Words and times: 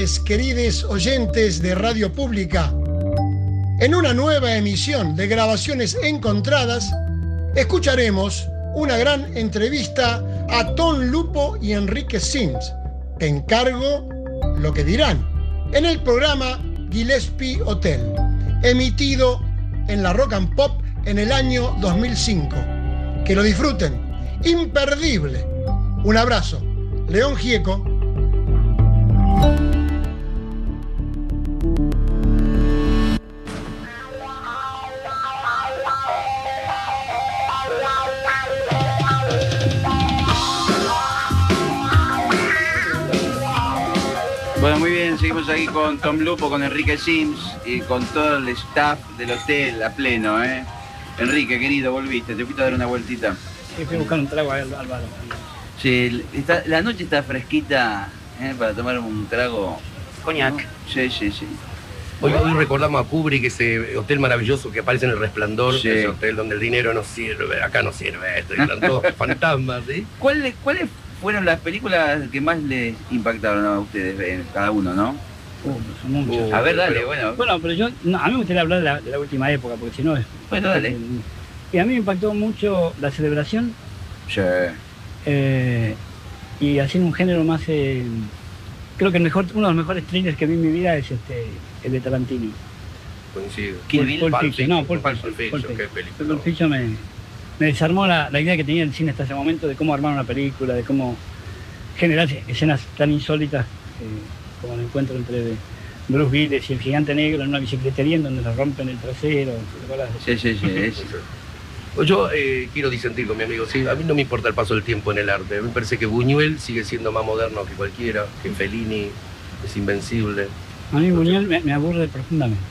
noches, 0.00 0.20
queridos 0.20 0.84
oyentes 0.84 1.60
de 1.60 1.74
Radio 1.74 2.10
Pública. 2.10 2.72
En 3.80 3.94
una 3.94 4.14
nueva 4.14 4.56
emisión 4.56 5.14
de 5.14 5.26
Grabaciones 5.26 5.94
Encontradas, 6.02 6.90
escucharemos 7.54 8.48
una 8.74 8.96
gran 8.96 9.36
entrevista 9.36 10.24
a 10.48 10.74
Tom 10.74 11.00
Lupo 11.02 11.58
y 11.60 11.72
Enrique 11.72 12.18
Sims. 12.18 12.72
Te 13.18 13.26
encargo 13.26 14.08
lo 14.58 14.72
que 14.72 14.84
dirán 14.84 15.22
en 15.74 15.84
el 15.84 16.00
programa 16.02 16.58
Gillespie 16.90 17.60
Hotel, 17.62 18.00
emitido 18.62 19.38
en 19.88 20.02
la 20.02 20.14
Rock 20.14 20.32
and 20.32 20.54
Pop 20.54 20.80
en 21.04 21.18
el 21.18 21.30
año 21.30 21.76
2005. 21.82 22.56
Que 23.26 23.34
lo 23.34 23.42
disfruten. 23.42 24.00
Imperdible. 24.44 25.44
Un 26.04 26.16
abrazo. 26.16 26.62
León 27.06 27.36
Gieco. 27.36 27.89
Aquí 45.60 45.66
con 45.66 45.98
Tom 45.98 46.18
Lupo, 46.20 46.48
con 46.48 46.62
Enrique 46.62 46.96
Sims 46.96 47.38
y 47.66 47.80
con 47.80 48.04
todo 48.06 48.38
el 48.38 48.48
staff 48.48 48.98
del 49.18 49.32
hotel 49.32 49.82
a 49.82 49.90
pleno, 49.90 50.42
¿eh? 50.42 50.64
Enrique, 51.18 51.58
querido, 51.58 51.92
volviste, 51.92 52.34
te 52.34 52.44
fuiste 52.44 52.62
a 52.62 52.66
dar 52.66 52.74
una 52.74 52.86
vueltita. 52.86 53.36
Sí, 53.76 53.84
fui 53.84 53.96
a 53.96 53.98
buscar 53.98 54.18
un 54.18 54.26
trago 54.26 54.50
a 54.52 54.56
Álvaro. 54.56 55.02
Sí, 55.80 56.24
está- 56.32 56.62
la 56.66 56.80
noche 56.82 57.04
está 57.04 57.22
fresquita 57.22 58.08
¿eh? 58.40 58.54
para 58.58 58.72
tomar 58.72 58.98
un 58.98 59.26
trago. 59.26 59.78
Coñac. 60.24 60.54
¿no? 60.54 60.60
Sí, 60.92 61.10
sí, 61.10 61.30
sí. 61.30 61.46
Hoy, 62.22 62.32
hoy 62.32 62.52
recordamos 62.54 63.04
a 63.04 63.08
Kubrick, 63.08 63.44
ese 63.44 63.96
hotel 63.96 64.18
maravilloso 64.20 64.70
que 64.70 64.80
aparece 64.80 65.06
en 65.06 65.12
el 65.12 65.18
resplandor, 65.18 65.78
Sí. 65.78 65.88
ese 65.88 66.08
hotel 66.08 66.36
donde 66.36 66.54
el 66.54 66.60
dinero 66.60 66.92
no 66.94 67.02
sirve, 67.04 67.62
acá 67.62 67.82
no 67.82 67.92
sirve 67.92 68.38
esto, 68.38 68.54
y 68.54 68.60
eran 68.60 68.80
todos 68.80 69.02
fantasmas, 69.16 69.82
¿sí? 69.88 70.06
¿Cuáles, 70.18 70.54
¿Cuáles 70.62 70.88
fueron 71.20 71.44
las 71.46 71.60
películas 71.60 72.20
que 72.30 72.40
más 72.42 72.58
les 72.62 72.94
impactaron 73.10 73.64
a 73.66 73.78
ustedes, 73.78 74.18
eh, 74.20 74.42
cada 74.54 74.70
uno, 74.70 74.92
no? 74.94 75.16
Uh, 75.64 75.78
son 76.02 76.12
muchos. 76.12 76.50
Uh, 76.50 76.54
A 76.54 76.60
ver, 76.62 76.76
dale, 76.76 76.94
pero- 76.94 77.06
bueno. 77.06 77.34
Bueno, 77.36 77.58
pero 77.60 77.74
yo, 77.74 77.88
no, 78.04 78.18
a 78.18 78.26
mí 78.26 78.32
me 78.32 78.36
gustaría 78.38 78.62
hablar 78.62 78.78
de 78.78 78.84
la, 78.84 79.00
de 79.00 79.10
la 79.10 79.18
última 79.18 79.50
época, 79.52 79.74
porque 79.78 79.96
si 79.96 80.02
no 80.02 80.16
es... 80.16 80.24
Bueno, 80.48 80.68
dale. 80.68 80.96
Y 81.72 81.78
a 81.78 81.84
mí 81.84 81.90
me 81.90 81.98
impactó 81.98 82.32
mucho 82.34 82.94
la 83.00 83.10
celebración 83.10 83.72
Sí. 84.28 84.40
eh, 85.26 85.94
y 86.60 86.78
haciendo 86.78 87.08
un 87.08 87.14
género 87.14 87.44
más... 87.44 87.62
eh, 87.68 88.04
creo 88.96 89.10
que 89.10 89.18
el 89.18 89.22
mejor, 89.24 89.46
uno 89.54 89.68
de 89.68 89.74
los 89.74 89.82
mejores 89.84 90.04
thrillers 90.04 90.36
que 90.36 90.46
vi 90.46 90.54
en 90.54 90.62
mi 90.62 90.72
vida 90.72 90.96
es 90.96 91.10
este 91.10 91.46
el 91.84 91.92
de 91.92 92.00
Tarantino. 92.00 92.50
Coincido. 93.32 93.78
Kill 93.88 94.04
Bill, 94.04 94.20
Pulp 94.20 94.36
Fiction, 94.40 94.68
no, 94.68 94.84
Fiction, 94.84 95.00
Pulp 95.50 96.34
Pulp 96.44 96.60
me, 96.68 96.80
me 97.58 97.66
desarmó 97.66 98.06
la, 98.06 98.28
la 98.30 98.40
idea 98.40 98.56
que 98.56 98.64
tenía 98.64 98.82
el 98.82 98.92
cine 98.92 99.12
hasta 99.12 99.22
ese 99.24 99.34
momento 99.34 99.68
de 99.68 99.76
cómo 99.76 99.94
armar 99.94 100.12
una 100.12 100.24
película, 100.24 100.74
de 100.74 100.82
cómo 100.82 101.16
generar 101.96 102.28
escenas 102.48 102.80
tan 102.98 103.12
insólitas 103.12 103.64
eh, 103.64 104.04
como 104.60 104.74
el 104.74 104.80
encuentro 104.80 105.16
entre 105.16 105.54
Bruce 106.08 106.30
Willis 106.30 106.70
y 106.70 106.72
el 106.74 106.80
gigante 106.80 107.14
negro 107.14 107.42
en 107.42 107.48
una 107.48 107.58
bicicletería 107.60 108.16
en 108.16 108.22
donde 108.24 108.42
le 108.42 108.54
rompen 108.54 108.88
el 108.88 108.98
trasero. 108.98 109.52
Sí, 110.24 110.36
sí, 110.38 110.56
sí. 110.58 110.66
es- 110.76 111.04
Pues 111.94 112.08
Yo 112.08 112.30
eh, 112.32 112.68
quiero 112.72 112.88
disentir 112.88 113.26
con 113.26 113.36
mi 113.36 113.42
amigo, 113.42 113.66
sí, 113.66 113.84
a 113.88 113.96
mí 113.96 114.04
no 114.06 114.14
me 114.14 114.22
importa 114.22 114.46
el 114.46 114.54
paso 114.54 114.74
del 114.74 114.84
tiempo 114.84 115.10
en 115.10 115.18
el 115.18 115.28
arte, 115.28 115.56
a 115.56 115.60
mí 115.60 115.66
me 115.66 115.74
parece 115.74 115.98
que 115.98 116.06
Buñuel 116.06 116.60
sigue 116.60 116.84
siendo 116.84 117.10
más 117.10 117.24
moderno 117.24 117.64
que 117.64 117.72
cualquiera, 117.74 118.26
que 118.44 118.50
Fellini 118.50 119.08
es 119.66 119.76
invencible. 119.76 120.46
A 120.92 121.00
mí 121.00 121.10
Buñuel 121.10 121.48
me, 121.48 121.60
me 121.60 121.72
aburre 121.72 122.06
profundamente. 122.06 122.62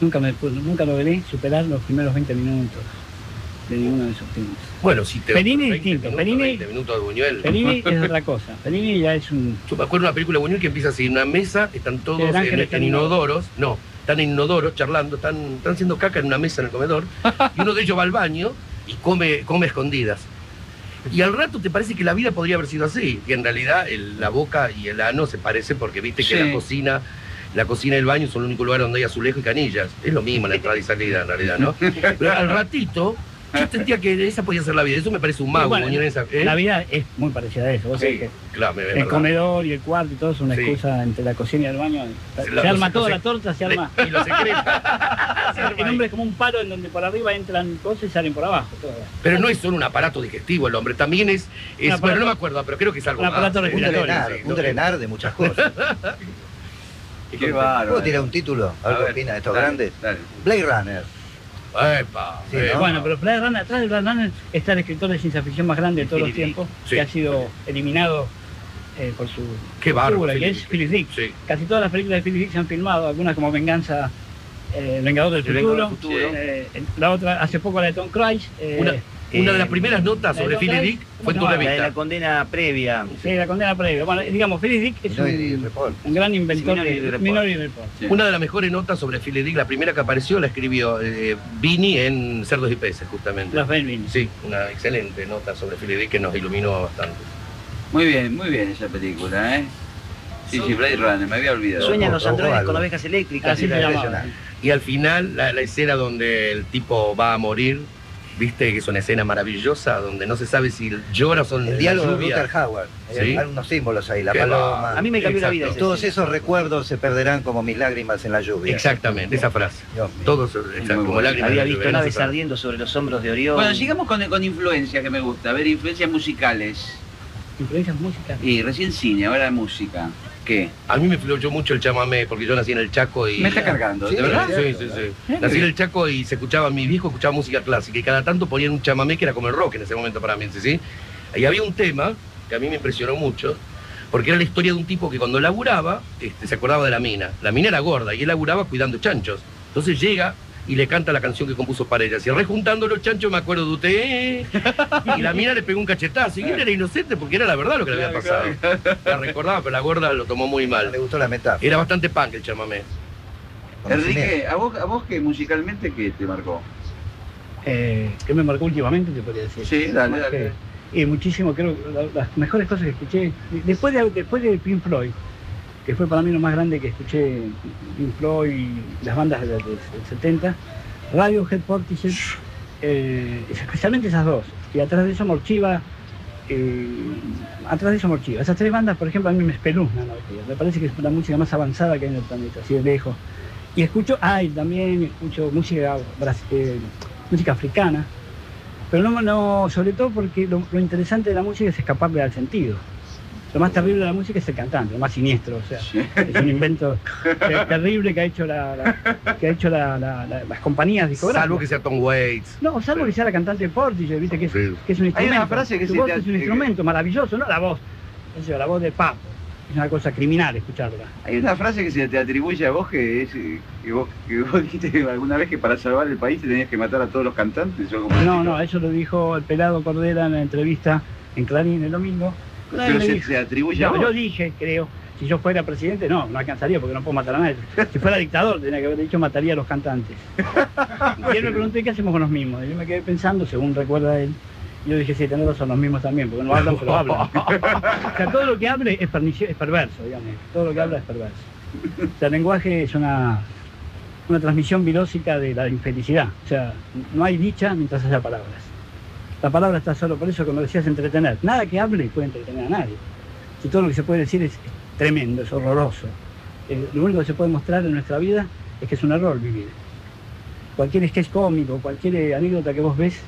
Nunca, 0.00 0.20
me, 0.20 0.32
nunca 0.64 0.84
logré 0.84 1.22
superar 1.28 1.64
los 1.66 1.82
primeros 1.82 2.14
20 2.14 2.32
minutos 2.36 2.78
de 3.70 3.76
ninguno 3.76 4.04
de 4.04 4.10
esos 4.10 4.28
filmes. 4.34 4.52
Bueno, 4.82 5.04
si 5.04 5.20
te 5.20 5.32
Fellini 5.32 5.64
es 5.64 5.70
20 5.70 5.88
distinto, 5.88 6.08
minutos, 6.16 6.26
Fellini- 6.26 6.42
20 6.58 6.66
minutos 6.66 6.96
de 6.96 7.02
Buñuel. 7.02 7.40
Fellini 7.42 7.82
es 7.86 8.02
otra 8.02 8.22
cosa. 8.22 8.56
Fellini 8.62 9.00
ya 9.00 9.14
es 9.14 9.30
un... 9.30 9.56
Yo 9.70 9.76
me 9.76 9.84
acuerdo 9.84 10.04
de 10.04 10.08
una 10.10 10.14
película 10.14 10.38
de 10.38 10.42
Buñuel 10.42 10.60
que 10.60 10.66
empieza 10.66 10.88
así, 10.90 11.06
en 11.06 11.12
una 11.12 11.24
mesa, 11.24 11.70
están 11.72 11.98
todos 12.00 12.20
en, 12.34 12.60
está 12.60 12.76
en 12.76 12.82
en 12.82 12.88
inodoros, 12.88 13.46
no, 13.56 13.78
están 14.00 14.20
en 14.20 14.30
inodoros 14.30 14.74
charlando, 14.74 15.16
están, 15.16 15.36
están 15.56 15.72
haciendo 15.74 15.96
caca 15.96 16.18
en 16.18 16.26
una 16.26 16.38
mesa 16.38 16.60
en 16.62 16.66
el 16.66 16.72
comedor, 16.72 17.04
y 17.56 17.60
uno 17.60 17.72
de 17.74 17.82
ellos 17.82 17.96
va 17.96 18.02
al 18.02 18.10
baño 18.10 18.52
y 18.86 18.94
come, 18.94 19.40
come 19.44 19.66
escondidas. 19.66 20.20
Y 21.12 21.22
al 21.22 21.32
rato 21.34 21.60
te 21.60 21.70
parece 21.70 21.94
que 21.94 22.04
la 22.04 22.12
vida 22.12 22.30
podría 22.32 22.56
haber 22.56 22.66
sido 22.66 22.84
así, 22.84 23.20
que 23.26 23.32
en 23.34 23.42
realidad 23.44 23.88
el- 23.88 24.20
la 24.20 24.28
boca 24.28 24.70
y 24.70 24.88
el 24.88 25.00
ano 25.00 25.26
se 25.26 25.38
parecen 25.38 25.78
porque 25.78 26.00
viste 26.02 26.22
que 26.24 26.36
Sí. 26.36 26.44
la 26.44 26.52
cocina, 26.52 27.00
la 27.54 27.64
cocina 27.64 27.96
y 27.96 27.98
el 28.00 28.04
baño 28.04 28.26
son 28.28 28.42
el 28.42 28.48
único 28.48 28.64
lugar 28.64 28.80
donde 28.82 28.98
hay 28.98 29.04
azulejo 29.04 29.40
y 29.40 29.42
canillas. 29.42 29.88
Es 30.04 30.12
lo 30.12 30.20
mismo 30.22 30.46
la 30.46 30.56
entrada 30.56 30.76
y 30.76 30.82
salida 30.82 31.22
en 31.22 31.28
realidad, 31.28 31.58
¿no? 31.58 31.74
Pero 32.18 32.32
al 32.32 32.48
ratito, 32.50 33.16
sentía 33.70 33.98
que 33.98 34.26
esa 34.28 34.42
podía 34.42 34.62
ser 34.62 34.74
la 34.74 34.82
vida. 34.82 34.98
Eso 34.98 35.10
me 35.10 35.18
parece 35.20 35.42
un 35.42 35.50
mago, 35.52 35.68
Bueno, 35.68 35.86
Buñuel, 35.86 36.04
esa- 36.06 36.24
¿eh? 36.30 36.44
La 36.44 36.54
vida 36.54 36.84
es 36.90 37.04
muy 37.18 37.30
parecida 37.30 37.64
a 37.64 37.72
eso. 37.72 37.88
Vos 37.88 38.00
sabés 38.00 38.14
Sí, 38.14 38.20
que 38.20 38.30
claro, 38.52 38.80
el 38.80 38.86
verdad. 38.86 39.08
comedor 39.08 39.66
y 39.66 39.72
el 39.72 39.80
cuarto 39.80 40.12
y 40.12 40.16
todo 40.16 40.30
es 40.30 40.40
una 40.40 40.54
Sí. 40.54 40.60
excusa 40.62 41.02
entre 41.02 41.24
la 41.24 41.34
cocina 41.34 41.64
y 41.64 41.66
el 41.70 41.76
baño. 41.76 42.04
Se, 42.36 42.42
arma 42.68 42.86
los- 42.86 42.92
toda 42.92 43.08
los- 43.08 43.18
la 43.18 43.22
torta, 43.22 43.54
se 43.54 43.64
arma. 43.64 43.90
Y 44.06 44.10
lo 44.10 44.24
secreta. 44.24 45.52
Se 45.54 45.60
arma 45.62 45.80
El 45.82 45.88
hombre 45.88 46.06
es 46.06 46.10
como 46.10 46.22
un 46.22 46.32
palo 46.34 46.60
en 46.60 46.68
donde 46.68 46.88
por 46.88 47.04
arriba 47.04 47.32
entran 47.34 47.76
cosas 47.82 48.04
y 48.04 48.08
salen 48.08 48.32
por 48.32 48.44
abajo. 48.44 48.68
todo. 48.80 48.92
Pero 49.22 49.38
no 49.38 49.48
es 49.48 49.58
solo 49.58 49.76
un 49.76 49.82
aparato 49.82 50.22
digestivo 50.22 50.68
el 50.68 50.74
hombre, 50.74 50.94
también 50.94 51.28
es, 51.28 51.48
es- 51.78 51.92
aparato- 51.92 52.00
bueno, 52.02 52.16
no 52.20 52.26
me 52.26 52.32
acuerdo, 52.32 52.62
pero 52.64 52.78
creo 52.78 52.92
que 52.92 53.00
es 53.00 53.06
algo 53.08 53.22
un 53.22 53.28
aparato 53.28 53.60
más. 53.60 53.72
Un 53.72 53.80
respiratorio. 53.80 54.02
drenar, 54.02 54.32
Sí, 54.32 54.40
un 54.44 54.54
drenar 54.54 54.98
de 54.98 55.06
muchas 55.08 55.34
cosas. 55.34 55.72
Qué. 57.38 57.48
¿Puedo 57.52 58.02
tirar 58.02 58.20
un 58.22 58.30
título? 58.30 58.72
A 58.82 58.88
¿Algo 58.88 59.04
opina 59.10 59.32
de 59.32 59.38
estos 59.38 59.54
dale, 59.54 59.66
grandes? 59.66 59.92
Dale. 60.02 60.18
Blade 60.44 60.62
Runner. 60.64 61.02
Epa, 61.74 62.42
Sí, 62.50 62.56
eh, 62.56 62.70
¿no? 62.74 62.80
Bueno, 62.80 63.00
pero 63.02 63.16
Blade 63.18 63.40
Runner, 63.40 63.62
atrás 63.62 63.80
de 63.80 63.86
Blade 63.86 64.08
Runner 64.10 64.30
está 64.52 64.72
el 64.72 64.78
escritor 64.80 65.08
de 65.10 65.18
ciencia 65.18 65.42
ficción 65.42 65.66
más 65.66 65.76
grande 65.76 66.02
de 66.02 66.06
todos 66.08 66.20
los 66.22 66.30
Philip 66.30 66.54
tiempos, 66.54 66.68
Sí. 66.86 66.96
que 66.96 67.00
ha 67.00 67.06
sido 67.06 67.48
eliminado 67.66 68.26
eh, 68.98 69.12
por 69.16 69.28
su 69.28 69.40
Qué 69.80 69.94
figura, 69.94 70.34
que 70.34 70.50
es 70.50 70.66
Philip 70.66 70.90
Dick. 70.90 71.08
Sí. 71.14 71.32
Casi 71.46 71.64
todas 71.64 71.82
las 71.82 71.90
películas 71.92 72.18
de 72.18 72.22
Philip 72.30 72.42
Dick 72.44 72.52
se 72.52 72.58
han 72.58 72.66
filmado, 72.66 73.06
algunas 73.08 73.34
como 73.34 73.50
Venganza, 73.52 74.10
eh, 74.74 74.96
El 74.98 75.04
Vengador 75.04 75.32
del 75.32 75.46
El 75.46 75.52
Vengador 75.54 75.88
Futuro, 75.90 76.16
del 76.18 76.26
Futuro. 76.26 76.42
eh, 76.42 76.82
la 76.98 77.10
otra, 77.12 77.40
hace 77.40 77.60
poco 77.60 77.80
la 77.80 77.86
de 77.86 77.92
Tom 77.94 78.08
Cruise. 78.08 78.48
eh, 78.60 78.76
Una, 78.80 78.94
una 79.32 79.52
de 79.52 79.58
las 79.58 79.66
eh, 79.68 79.70
primeras 79.70 80.02
notas 80.02 80.36
sobre 80.36 80.56
Philip 80.56 80.80
Dick 80.80 81.00
fue 81.22 81.32
en 81.34 81.38
tu 81.38 81.44
¿cómo 81.44 81.52
se 81.52 81.52
llama? 81.52 81.52
La 81.52 81.58
de 81.58 81.66
revista. 81.66 81.82
la 81.88 81.92
condena 81.94 82.46
previa. 82.50 83.06
Sí, 83.22 83.32
la 83.34 83.46
condena 83.46 83.74
previa. 83.76 84.04
Bueno, 84.04 84.22
digamos, 84.22 84.60
Philip 84.60 84.80
Dick 84.82 84.96
es 85.04 85.18
un, 85.18 85.70
un 86.04 86.14
gran 86.14 86.34
inventor 86.34 86.74
Sí, 86.74 86.80
Minority 86.80 86.98
de 87.00 87.10
Report. 87.10 87.22
Minority 87.22 87.54
Report. 87.56 87.88
Sí. 87.98 88.06
Una 88.08 88.24
de 88.26 88.30
las 88.32 88.40
mejores 88.40 88.70
notas 88.72 88.98
sobre 88.98 89.20
Philip 89.20 89.44
Dick, 89.44 89.56
la 89.56 89.66
primera 89.66 89.92
que 89.92 90.00
apareció, 90.00 90.40
la 90.40 90.46
escribió 90.48 91.00
eh, 91.00 91.36
Vini 91.60 91.98
en 91.98 92.44
Cerdos 92.46 92.72
y 92.72 92.76
Peces, 92.76 93.06
justamente. 93.08 93.54
Los 93.56 93.68
Belvin. 93.68 94.06
Sí, 94.08 94.28
una 94.46 94.70
excelente 94.70 95.26
nota 95.26 95.54
sobre 95.54 95.76
Philip 95.76 95.98
Dick 96.00 96.10
que 96.10 96.20
nos 96.20 96.34
iluminó 96.34 96.82
bastante. 96.82 97.16
Muy 97.92 98.06
bien, 98.06 98.36
muy 98.36 98.50
bien 98.50 98.70
esa 98.70 98.86
película, 98.88 99.58
¿eh? 99.58 99.64
Sí, 100.50 100.60
sí, 100.66 100.74
Blade 100.74 100.96
Runner, 100.96 101.28
me 101.28 101.36
había 101.36 101.52
olvidado. 101.52 101.86
Sueñan 101.86 102.10
los 102.10 102.26
androides 102.26 102.64
con 102.64 102.74
ovejas 102.76 103.04
eléctricas. 103.04 103.52
Así 103.52 103.66
y 103.66 103.68
la- 103.68 104.74
al 104.74 104.80
final, 104.80 105.36
la, 105.36 105.52
la 105.52 105.60
escena 105.60 105.94
donde 105.94 106.50
el 106.52 106.64
tipo 106.64 107.14
va 107.14 107.34
a 107.34 107.38
morir, 107.38 107.80
viste 108.38 108.72
que 108.72 108.78
es 108.78 108.88
una 108.88 109.00
escena 109.00 109.24
maravillosa, 109.24 109.98
donde 110.00 110.26
no 110.26 110.36
se 110.36 110.46
sabe 110.46 110.70
si 110.70 110.90
llora 111.12 111.42
o 111.42 111.44
son 111.44 111.68
El 111.68 111.78
diálogo 111.78 112.16
de. 112.16 112.22
Luther 112.28 112.48
Howard. 112.54 112.88
Sí. 113.12 113.36
Hay 113.36 113.36
unos 113.38 113.66
símbolos 113.68 114.08
ahí, 114.10 114.22
la 114.22 114.32
Qué 114.32 114.40
paloma. 114.40 114.60
va. 114.60 114.98
A 114.98 115.02
mí 115.02 115.10
me 115.10 115.20
cambió 115.22 115.40
la 115.40 115.50
vida 115.50 115.68
Todos 115.76 116.04
esos 116.04 116.28
recuerdos 116.28 116.86
se 116.86 116.96
perderán 116.96 117.42
como 117.42 117.62
mis 117.62 117.76
lágrimas 117.76 118.24
en 118.24 118.32
la 118.32 118.40
lluvia. 118.40 118.74
Exactamente, 118.74 119.36
esa 119.36 119.50
frase. 119.50 119.82
Todos, 120.24 120.54
exacto, 120.76 121.04
como 121.04 121.20
lágrimas 121.20 121.50
Había 121.50 121.64
visto 121.64 121.90
naves 121.90 122.18
ardiendo 122.18 122.56
sobre 122.56 122.78
los 122.78 122.94
hombros 122.96 123.22
de 123.22 123.30
Orión. 123.30 123.56
Bueno, 123.56 123.74
sigamos 123.74 124.06
con, 124.06 124.22
con 124.26 124.42
influencias 124.44 125.02
que 125.02 125.10
me 125.10 125.20
gusta. 125.20 125.50
A 125.50 125.52
ver, 125.52 125.66
influencias 125.66 126.10
musicales. 126.10 126.94
Influencias 127.58 127.96
musicales. 128.00 128.42
Y 128.42 128.62
recién 128.62 128.92
cine, 128.92 129.26
ahora 129.26 129.50
música. 129.50 130.08
¿Qué? 130.50 130.68
A 130.88 130.96
mí 130.96 131.06
me 131.06 131.16
fluyó 131.16 131.48
mucho 131.48 131.74
el 131.74 131.80
chamamé, 131.80 132.26
porque 132.26 132.44
yo 132.44 132.56
nací 132.56 132.72
en 132.72 132.78
el 132.78 132.90
Chaco 132.90 133.28
y... 133.28 133.38
Me 133.38 133.50
está 133.50 133.62
cargando, 133.62 134.08
Sí, 134.08 134.16
¿de 134.16 134.22
verdad? 134.22 134.48
Sí, 134.48 134.74
sí, 134.76 134.88
sí. 134.92 135.34
Nací 135.40 135.58
en 135.58 135.62
el 135.62 135.76
Chaco 135.76 136.08
y 136.08 136.24
se 136.24 136.34
escuchaba, 136.34 136.70
mi 136.70 136.88
viejo 136.88 137.06
escuchaba 137.06 137.30
música 137.30 137.62
clásica 137.62 137.96
y 137.96 138.02
cada 138.02 138.24
tanto 138.24 138.46
ponían 138.46 138.72
un 138.72 138.82
chamamé 138.82 139.16
que 139.16 139.26
era 139.26 139.32
como 139.32 139.46
el 139.46 139.54
rock 139.54 139.76
en 139.76 139.82
ese 139.82 139.94
momento 139.94 140.20
para 140.20 140.34
mí, 140.34 140.48
¿sí? 140.52 140.60
¿sí? 140.60 140.80
Y 141.36 141.44
había 141.44 141.62
un 141.62 141.72
tema 141.72 142.14
que 142.48 142.56
a 142.56 142.58
mí 142.58 142.68
me 142.68 142.74
impresionó 142.74 143.14
mucho, 143.14 143.56
porque 144.10 144.30
era 144.30 144.38
la 144.38 144.42
historia 144.42 144.72
de 144.72 144.78
un 144.78 144.86
tipo 144.86 145.08
que 145.08 145.20
cuando 145.20 145.38
laburaba, 145.38 146.02
este, 146.20 146.48
se 146.48 146.56
acordaba 146.56 146.84
de 146.84 146.90
la 146.90 146.98
mina. 146.98 147.30
La 147.42 147.52
mina 147.52 147.68
era 147.68 147.78
gorda 147.78 148.12
y 148.12 148.22
él 148.22 148.26
laburaba 148.26 148.64
cuidando 148.64 148.98
chanchos. 148.98 149.38
Entonces 149.68 150.00
llega 150.00 150.34
y 150.70 150.76
le 150.76 150.86
canta 150.86 151.12
la 151.12 151.20
canción 151.20 151.48
que 151.48 151.56
compuso 151.56 151.84
para 151.84 152.04
ella. 152.04 152.20
Si 152.20 152.30
rejuntando 152.30 152.86
los 152.86 153.02
chanchos 153.02 153.28
me 153.28 153.38
acuerdo 153.38 153.66
de 153.66 153.72
usted. 153.72 154.46
Y 155.16 155.20
la 155.20 155.32
mina 155.32 155.52
le 155.52 155.64
pegó 155.64 155.80
un 155.80 155.84
cachetazo. 155.86 156.38
Y 156.38 156.44
él 156.44 156.60
era 156.60 156.70
inocente 156.70 157.16
porque 157.16 157.34
era 157.36 157.44
la 157.46 157.56
verdad 157.56 157.76
lo 157.76 157.84
que 157.84 157.90
le 157.90 158.04
había 158.04 158.16
pasado. 158.16 158.44
La 159.04 159.16
recordaba, 159.16 159.58
pero 159.62 159.72
la 159.72 159.80
gorda 159.80 160.12
lo 160.12 160.26
tomó 160.26 160.46
muy 160.46 160.62
Le 160.64 160.68
mal. 160.68 160.92
gustó 160.96 161.18
la 161.18 161.26
metáfora. 161.26 161.66
Era 161.66 161.76
bastante 161.76 162.08
punk 162.08 162.34
el 162.34 162.42
chamamé. 162.42 162.82
Enrique, 163.88 164.46
¿a 164.48 164.54
vos, 164.54 164.76
¿a 164.78 164.84
vos 164.84 165.02
qué 165.08 165.20
musicalmente 165.20 165.92
qué 165.92 166.12
te 166.12 166.24
marcó? 166.24 166.62
Eh, 167.66 168.10
que 168.24 168.32
me 168.32 168.44
marcó 168.44 168.66
últimamente, 168.66 169.10
te 169.10 169.22
podría 169.22 169.42
decir. 169.42 169.66
Sí, 169.66 169.86
dale, 169.90 170.20
dale. 170.20 170.38
que- 170.92 171.00
Y 171.00 171.04
muchísimo, 171.06 171.52
creo 171.52 171.74
que 171.74 171.90
la- 171.92 172.02
las 172.14 172.36
mejores 172.36 172.68
cosas 172.68 172.84
que 172.84 172.90
escuché, 172.90 173.32
después 173.64 173.92
de, 173.92 174.08
después 174.10 174.40
de 174.42 174.56
Pink 174.58 174.84
Floyd, 174.84 175.10
que 175.82 175.96
fue 175.96 176.08
para 176.08 176.22
mí 176.22 176.30
lo 176.32 176.40
más 176.40 176.52
grande 176.54 176.80
que 176.80 176.88
escuché 176.88 177.52
Pink 177.96 178.14
Floyd 178.16 178.52
y 178.52 178.98
las 179.04 179.16
bandas 179.16 179.42
de- 179.46 179.60
de- 179.62 179.80
del 179.90 180.06
70, 180.06 180.60
Radiohead, 181.08 181.62
Portishead, 181.64 182.12
eh, 182.80 183.46
especialmente 183.50 184.08
esas 184.08 184.24
dos. 184.26 184.56
Y 184.72 184.80
atrás 184.80 185.04
de 185.04 185.12
eso 185.12 185.24
Morchiva, 185.26 185.86
eh, 186.46 187.22
atrás 187.66 187.92
de 187.92 187.96
eso 187.98 188.08
Morchiva. 188.08 188.42
Esas 188.42 188.56
tres 188.56 188.72
bandas, 188.72 188.96
por 188.98 189.08
ejemplo, 189.08 189.30
a 189.30 189.32
mí 189.34 189.44
me 189.44 189.52
espeluznan. 189.54 190.08
¿no? 190.08 190.16
Me 190.46 190.56
parece 190.56 190.80
que 190.80 190.86
es 190.86 190.98
la 190.98 191.10
música 191.10 191.38
más 191.38 191.52
avanzada 191.52 191.98
que 191.98 192.06
hay 192.06 192.10
en 192.10 192.16
el 192.18 192.26
planeta, 192.26 192.60
así 192.60 192.74
de 192.74 192.82
lejos. 192.82 193.20
Y 193.74 193.82
escucho, 193.82 194.18
ay, 194.20 194.52
también 194.54 195.02
escucho 195.04 195.52
música, 195.52 195.98
eh, 196.50 196.82
música 197.30 197.52
africana, 197.52 198.12
pero 198.88 199.02
no, 199.04 199.22
no, 199.22 199.68
sobre 199.70 199.92
todo 199.94 200.12
porque 200.12 200.46
lo, 200.46 200.66
lo 200.70 200.80
interesante 200.80 201.30
de 201.30 201.36
la 201.36 201.42
música 201.42 201.70
es 201.70 201.78
escaparle 201.78 202.22
al 202.22 202.32
sentido. 202.32 202.86
Lo 203.52 203.58
más 203.60 203.72
terrible 203.72 204.00
de 204.00 204.06
la 204.06 204.12
música 204.12 204.38
es 204.38 204.48
el 204.48 204.54
cantante, 204.54 204.92
lo 204.92 204.98
más 205.00 205.12
siniestro, 205.12 205.56
o 205.58 205.62
sea, 205.62 205.78
es 205.78 206.34
un 206.40 206.48
invento 206.48 207.00
ter- 207.22 207.66
terrible 207.66 208.14
que 208.14 208.20
ha 208.20 208.24
hecho, 208.24 208.46
la, 208.46 208.76
la- 208.76 209.36
que 209.38 209.48
ha 209.48 209.50
hecho 209.50 209.68
la- 209.68 209.98
la- 209.98 210.26
la- 210.26 210.44
las 210.44 210.60
compañías 210.60 211.08
discográficas. 211.08 211.42
Salvo 211.44 211.58
que 211.58 211.66
sea 211.66 211.82
Tom 211.82 211.98
Waits. 212.00 212.58
No, 212.60 212.80
salvo 212.80 213.04
que 213.06 213.12
sea 213.12 213.24
la 213.24 213.32
cantante 213.32 213.64
de 213.64 213.70
Portishead, 213.70 214.20
viste 214.20 214.38
que 214.38 214.44
es, 214.46 214.52
que 214.52 214.92
es 214.92 215.00
un 215.00 215.06
instrumento. 215.06 215.36
una 215.36 215.46
frase 215.48 215.78
que 215.78 215.86
Su 215.88 215.94
voz 215.96 216.06
te- 216.06 216.14
es 216.20 216.26
un 216.26 216.36
instrumento 216.36 216.84
maravilloso, 216.84 217.36
no 217.36 217.46
la 217.48 217.58
voz. 217.58 217.82
O 218.32 218.40
sea, 218.42 218.56
la 218.58 218.66
voz 218.66 218.80
de 218.80 218.92
Papo. 218.92 219.28
Es 219.68 219.76
una 219.76 219.88
cosa 219.88 220.12
criminal 220.12 220.56
escucharla. 220.56 221.12
Hay 221.22 221.36
una 221.38 221.54
frase 221.54 221.84
que 221.84 221.92
se 221.92 222.08
te 222.08 222.18
atribuye 222.18 222.66
a 222.66 222.72
vos 222.72 222.88
que 222.88 223.22
es 223.22 223.34
eh, 223.36 223.62
que 223.80 223.92
vos, 223.92 224.08
que 224.26 224.42
vos 224.42 224.62
dijiste 224.62 225.02
alguna 225.08 225.36
vez 225.36 225.48
que 225.48 225.58
para 225.58 225.76
salvar 225.76 226.08
el 226.08 226.18
país 226.18 226.40
te 226.40 226.48
tenías 226.48 226.68
que 226.68 226.76
matar 226.76 227.00
a 227.02 227.08
todos 227.08 227.24
los 227.24 227.34
cantantes. 227.34 227.88
como- 227.92 228.08
No, 228.22 228.42
no, 228.44 228.60
eso 228.60 228.78
lo 228.80 228.90
dijo 228.90 229.36
el 229.36 229.44
pelado 229.44 229.82
Cordera 229.84 230.26
en 230.26 230.32
la 230.32 230.42
entrevista 230.42 231.04
en 231.36 231.46
Clarín 231.46 231.82
el 231.84 231.90
domingo. 231.92 232.36
Nadie 232.72 232.92
Pero 232.92 233.00
se, 233.00 233.12
dijo. 233.14 233.26
se 233.26 233.36
atribuye 233.36 233.84
a 233.84 233.90
No, 233.90 234.00
yo 234.00 234.12
dije, 234.12 234.52
creo, 234.58 234.88
si 235.18 235.26
yo 235.26 235.38
fuera 235.38 235.62
presidente, 235.64 236.08
no, 236.08 236.26
no 236.28 236.38
alcanzaría 236.38 236.80
porque 236.80 236.94
no 236.94 237.02
puedo 237.02 237.14
matar 237.14 237.34
a 237.34 237.38
nadie. 237.38 237.56
Si 237.92 237.98
fuera 237.98 238.16
dictador, 238.16 238.60
tenía 238.60 238.80
que 238.80 238.86
haber 238.86 238.98
dicho 238.98 239.18
mataría 239.18 239.52
a 239.52 239.56
los 239.56 239.66
cantantes. 239.66 240.18
Y 241.32 241.36
él 241.36 241.44
me 241.44 241.50
preguntó, 241.52 241.78
¿y 241.78 241.82
qué 241.82 241.90
hacemos 241.90 242.12
con 242.12 242.20
los 242.22 242.30
mismos? 242.30 242.64
Y 242.64 242.68
yo 242.68 242.76
me 242.76 242.86
quedé 242.86 243.02
pensando, 243.02 243.44
según 243.46 243.74
recuerda 243.74 244.20
él, 244.20 244.30
y 244.84 244.90
yo 244.90 244.96
dije, 244.96 245.14
sí, 245.14 245.28
tenés 245.28 245.46
razón, 245.46 245.68
los 245.68 245.78
mismos 245.78 246.00
también, 246.02 246.30
porque 246.30 246.44
no 246.44 246.54
hablan, 246.54 246.76
pero 246.78 246.94
hablan. 246.94 247.18
O 247.34 248.16
sea, 248.16 248.30
todo 248.30 248.44
lo 248.46 248.58
que 248.58 248.68
hable 248.68 248.96
es, 249.00 249.10
pernicio- 249.10 249.48
es 249.48 249.56
perverso, 249.56 250.02
digamos. 250.04 250.28
Todo 250.52 250.66
lo 250.66 250.72
que 250.74 250.80
habla 250.80 250.98
es 250.98 251.04
perverso. 251.04 251.42
O 251.74 252.18
sea, 252.18 252.26
el 252.26 252.32
lenguaje 252.32 252.82
es 252.84 252.94
una, 252.94 253.44
una 254.28 254.40
transmisión 254.40 254.84
virósica 254.84 255.38
de 255.38 255.54
la 255.54 255.68
infelicidad. 255.68 256.28
O 256.44 256.46
sea, 256.46 256.74
no 257.12 257.24
hay 257.24 257.36
dicha 257.36 257.74
mientras 257.74 258.04
haya 258.04 258.20
palabras. 258.20 258.69
La 259.42 259.48
palabra 259.48 259.78
está 259.78 259.94
solo 259.94 260.16
por 260.16 260.28
eso, 260.28 260.44
como 260.44 260.60
decías, 260.60 260.86
entretener. 260.86 261.38
Nada 261.42 261.64
que 261.64 261.80
hable 261.80 262.04
puede 262.08 262.26
entretener 262.26 262.66
a 262.66 262.68
nadie. 262.68 262.94
Si 263.62 263.68
todo 263.68 263.82
lo 263.82 263.88
que 263.88 263.94
se 263.94 264.02
puede 264.02 264.20
decir 264.20 264.42
es, 264.42 264.52
tremendo, 264.98 265.42
es 265.42 265.52
horroroso. 265.52 266.06
Eh, 266.68 266.88
lo 266.92 267.04
único 267.04 267.20
que 267.20 267.26
se 267.26 267.34
puede 267.34 267.50
mostrar 267.50 267.84
en 267.84 267.92
nuestra 267.92 268.18
vida 268.18 268.46
es 268.80 268.88
que 268.88 268.94
es 268.94 269.02
un 269.02 269.12
error 269.12 269.40
vivir. 269.40 269.68
Cualquier 270.76 271.08
sketch 271.08 271.30
cómico, 271.30 271.78
cualquier 271.78 272.34
anécdota 272.34 272.74
que 272.74 272.80
vos 272.80 272.96
ves 272.96 273.18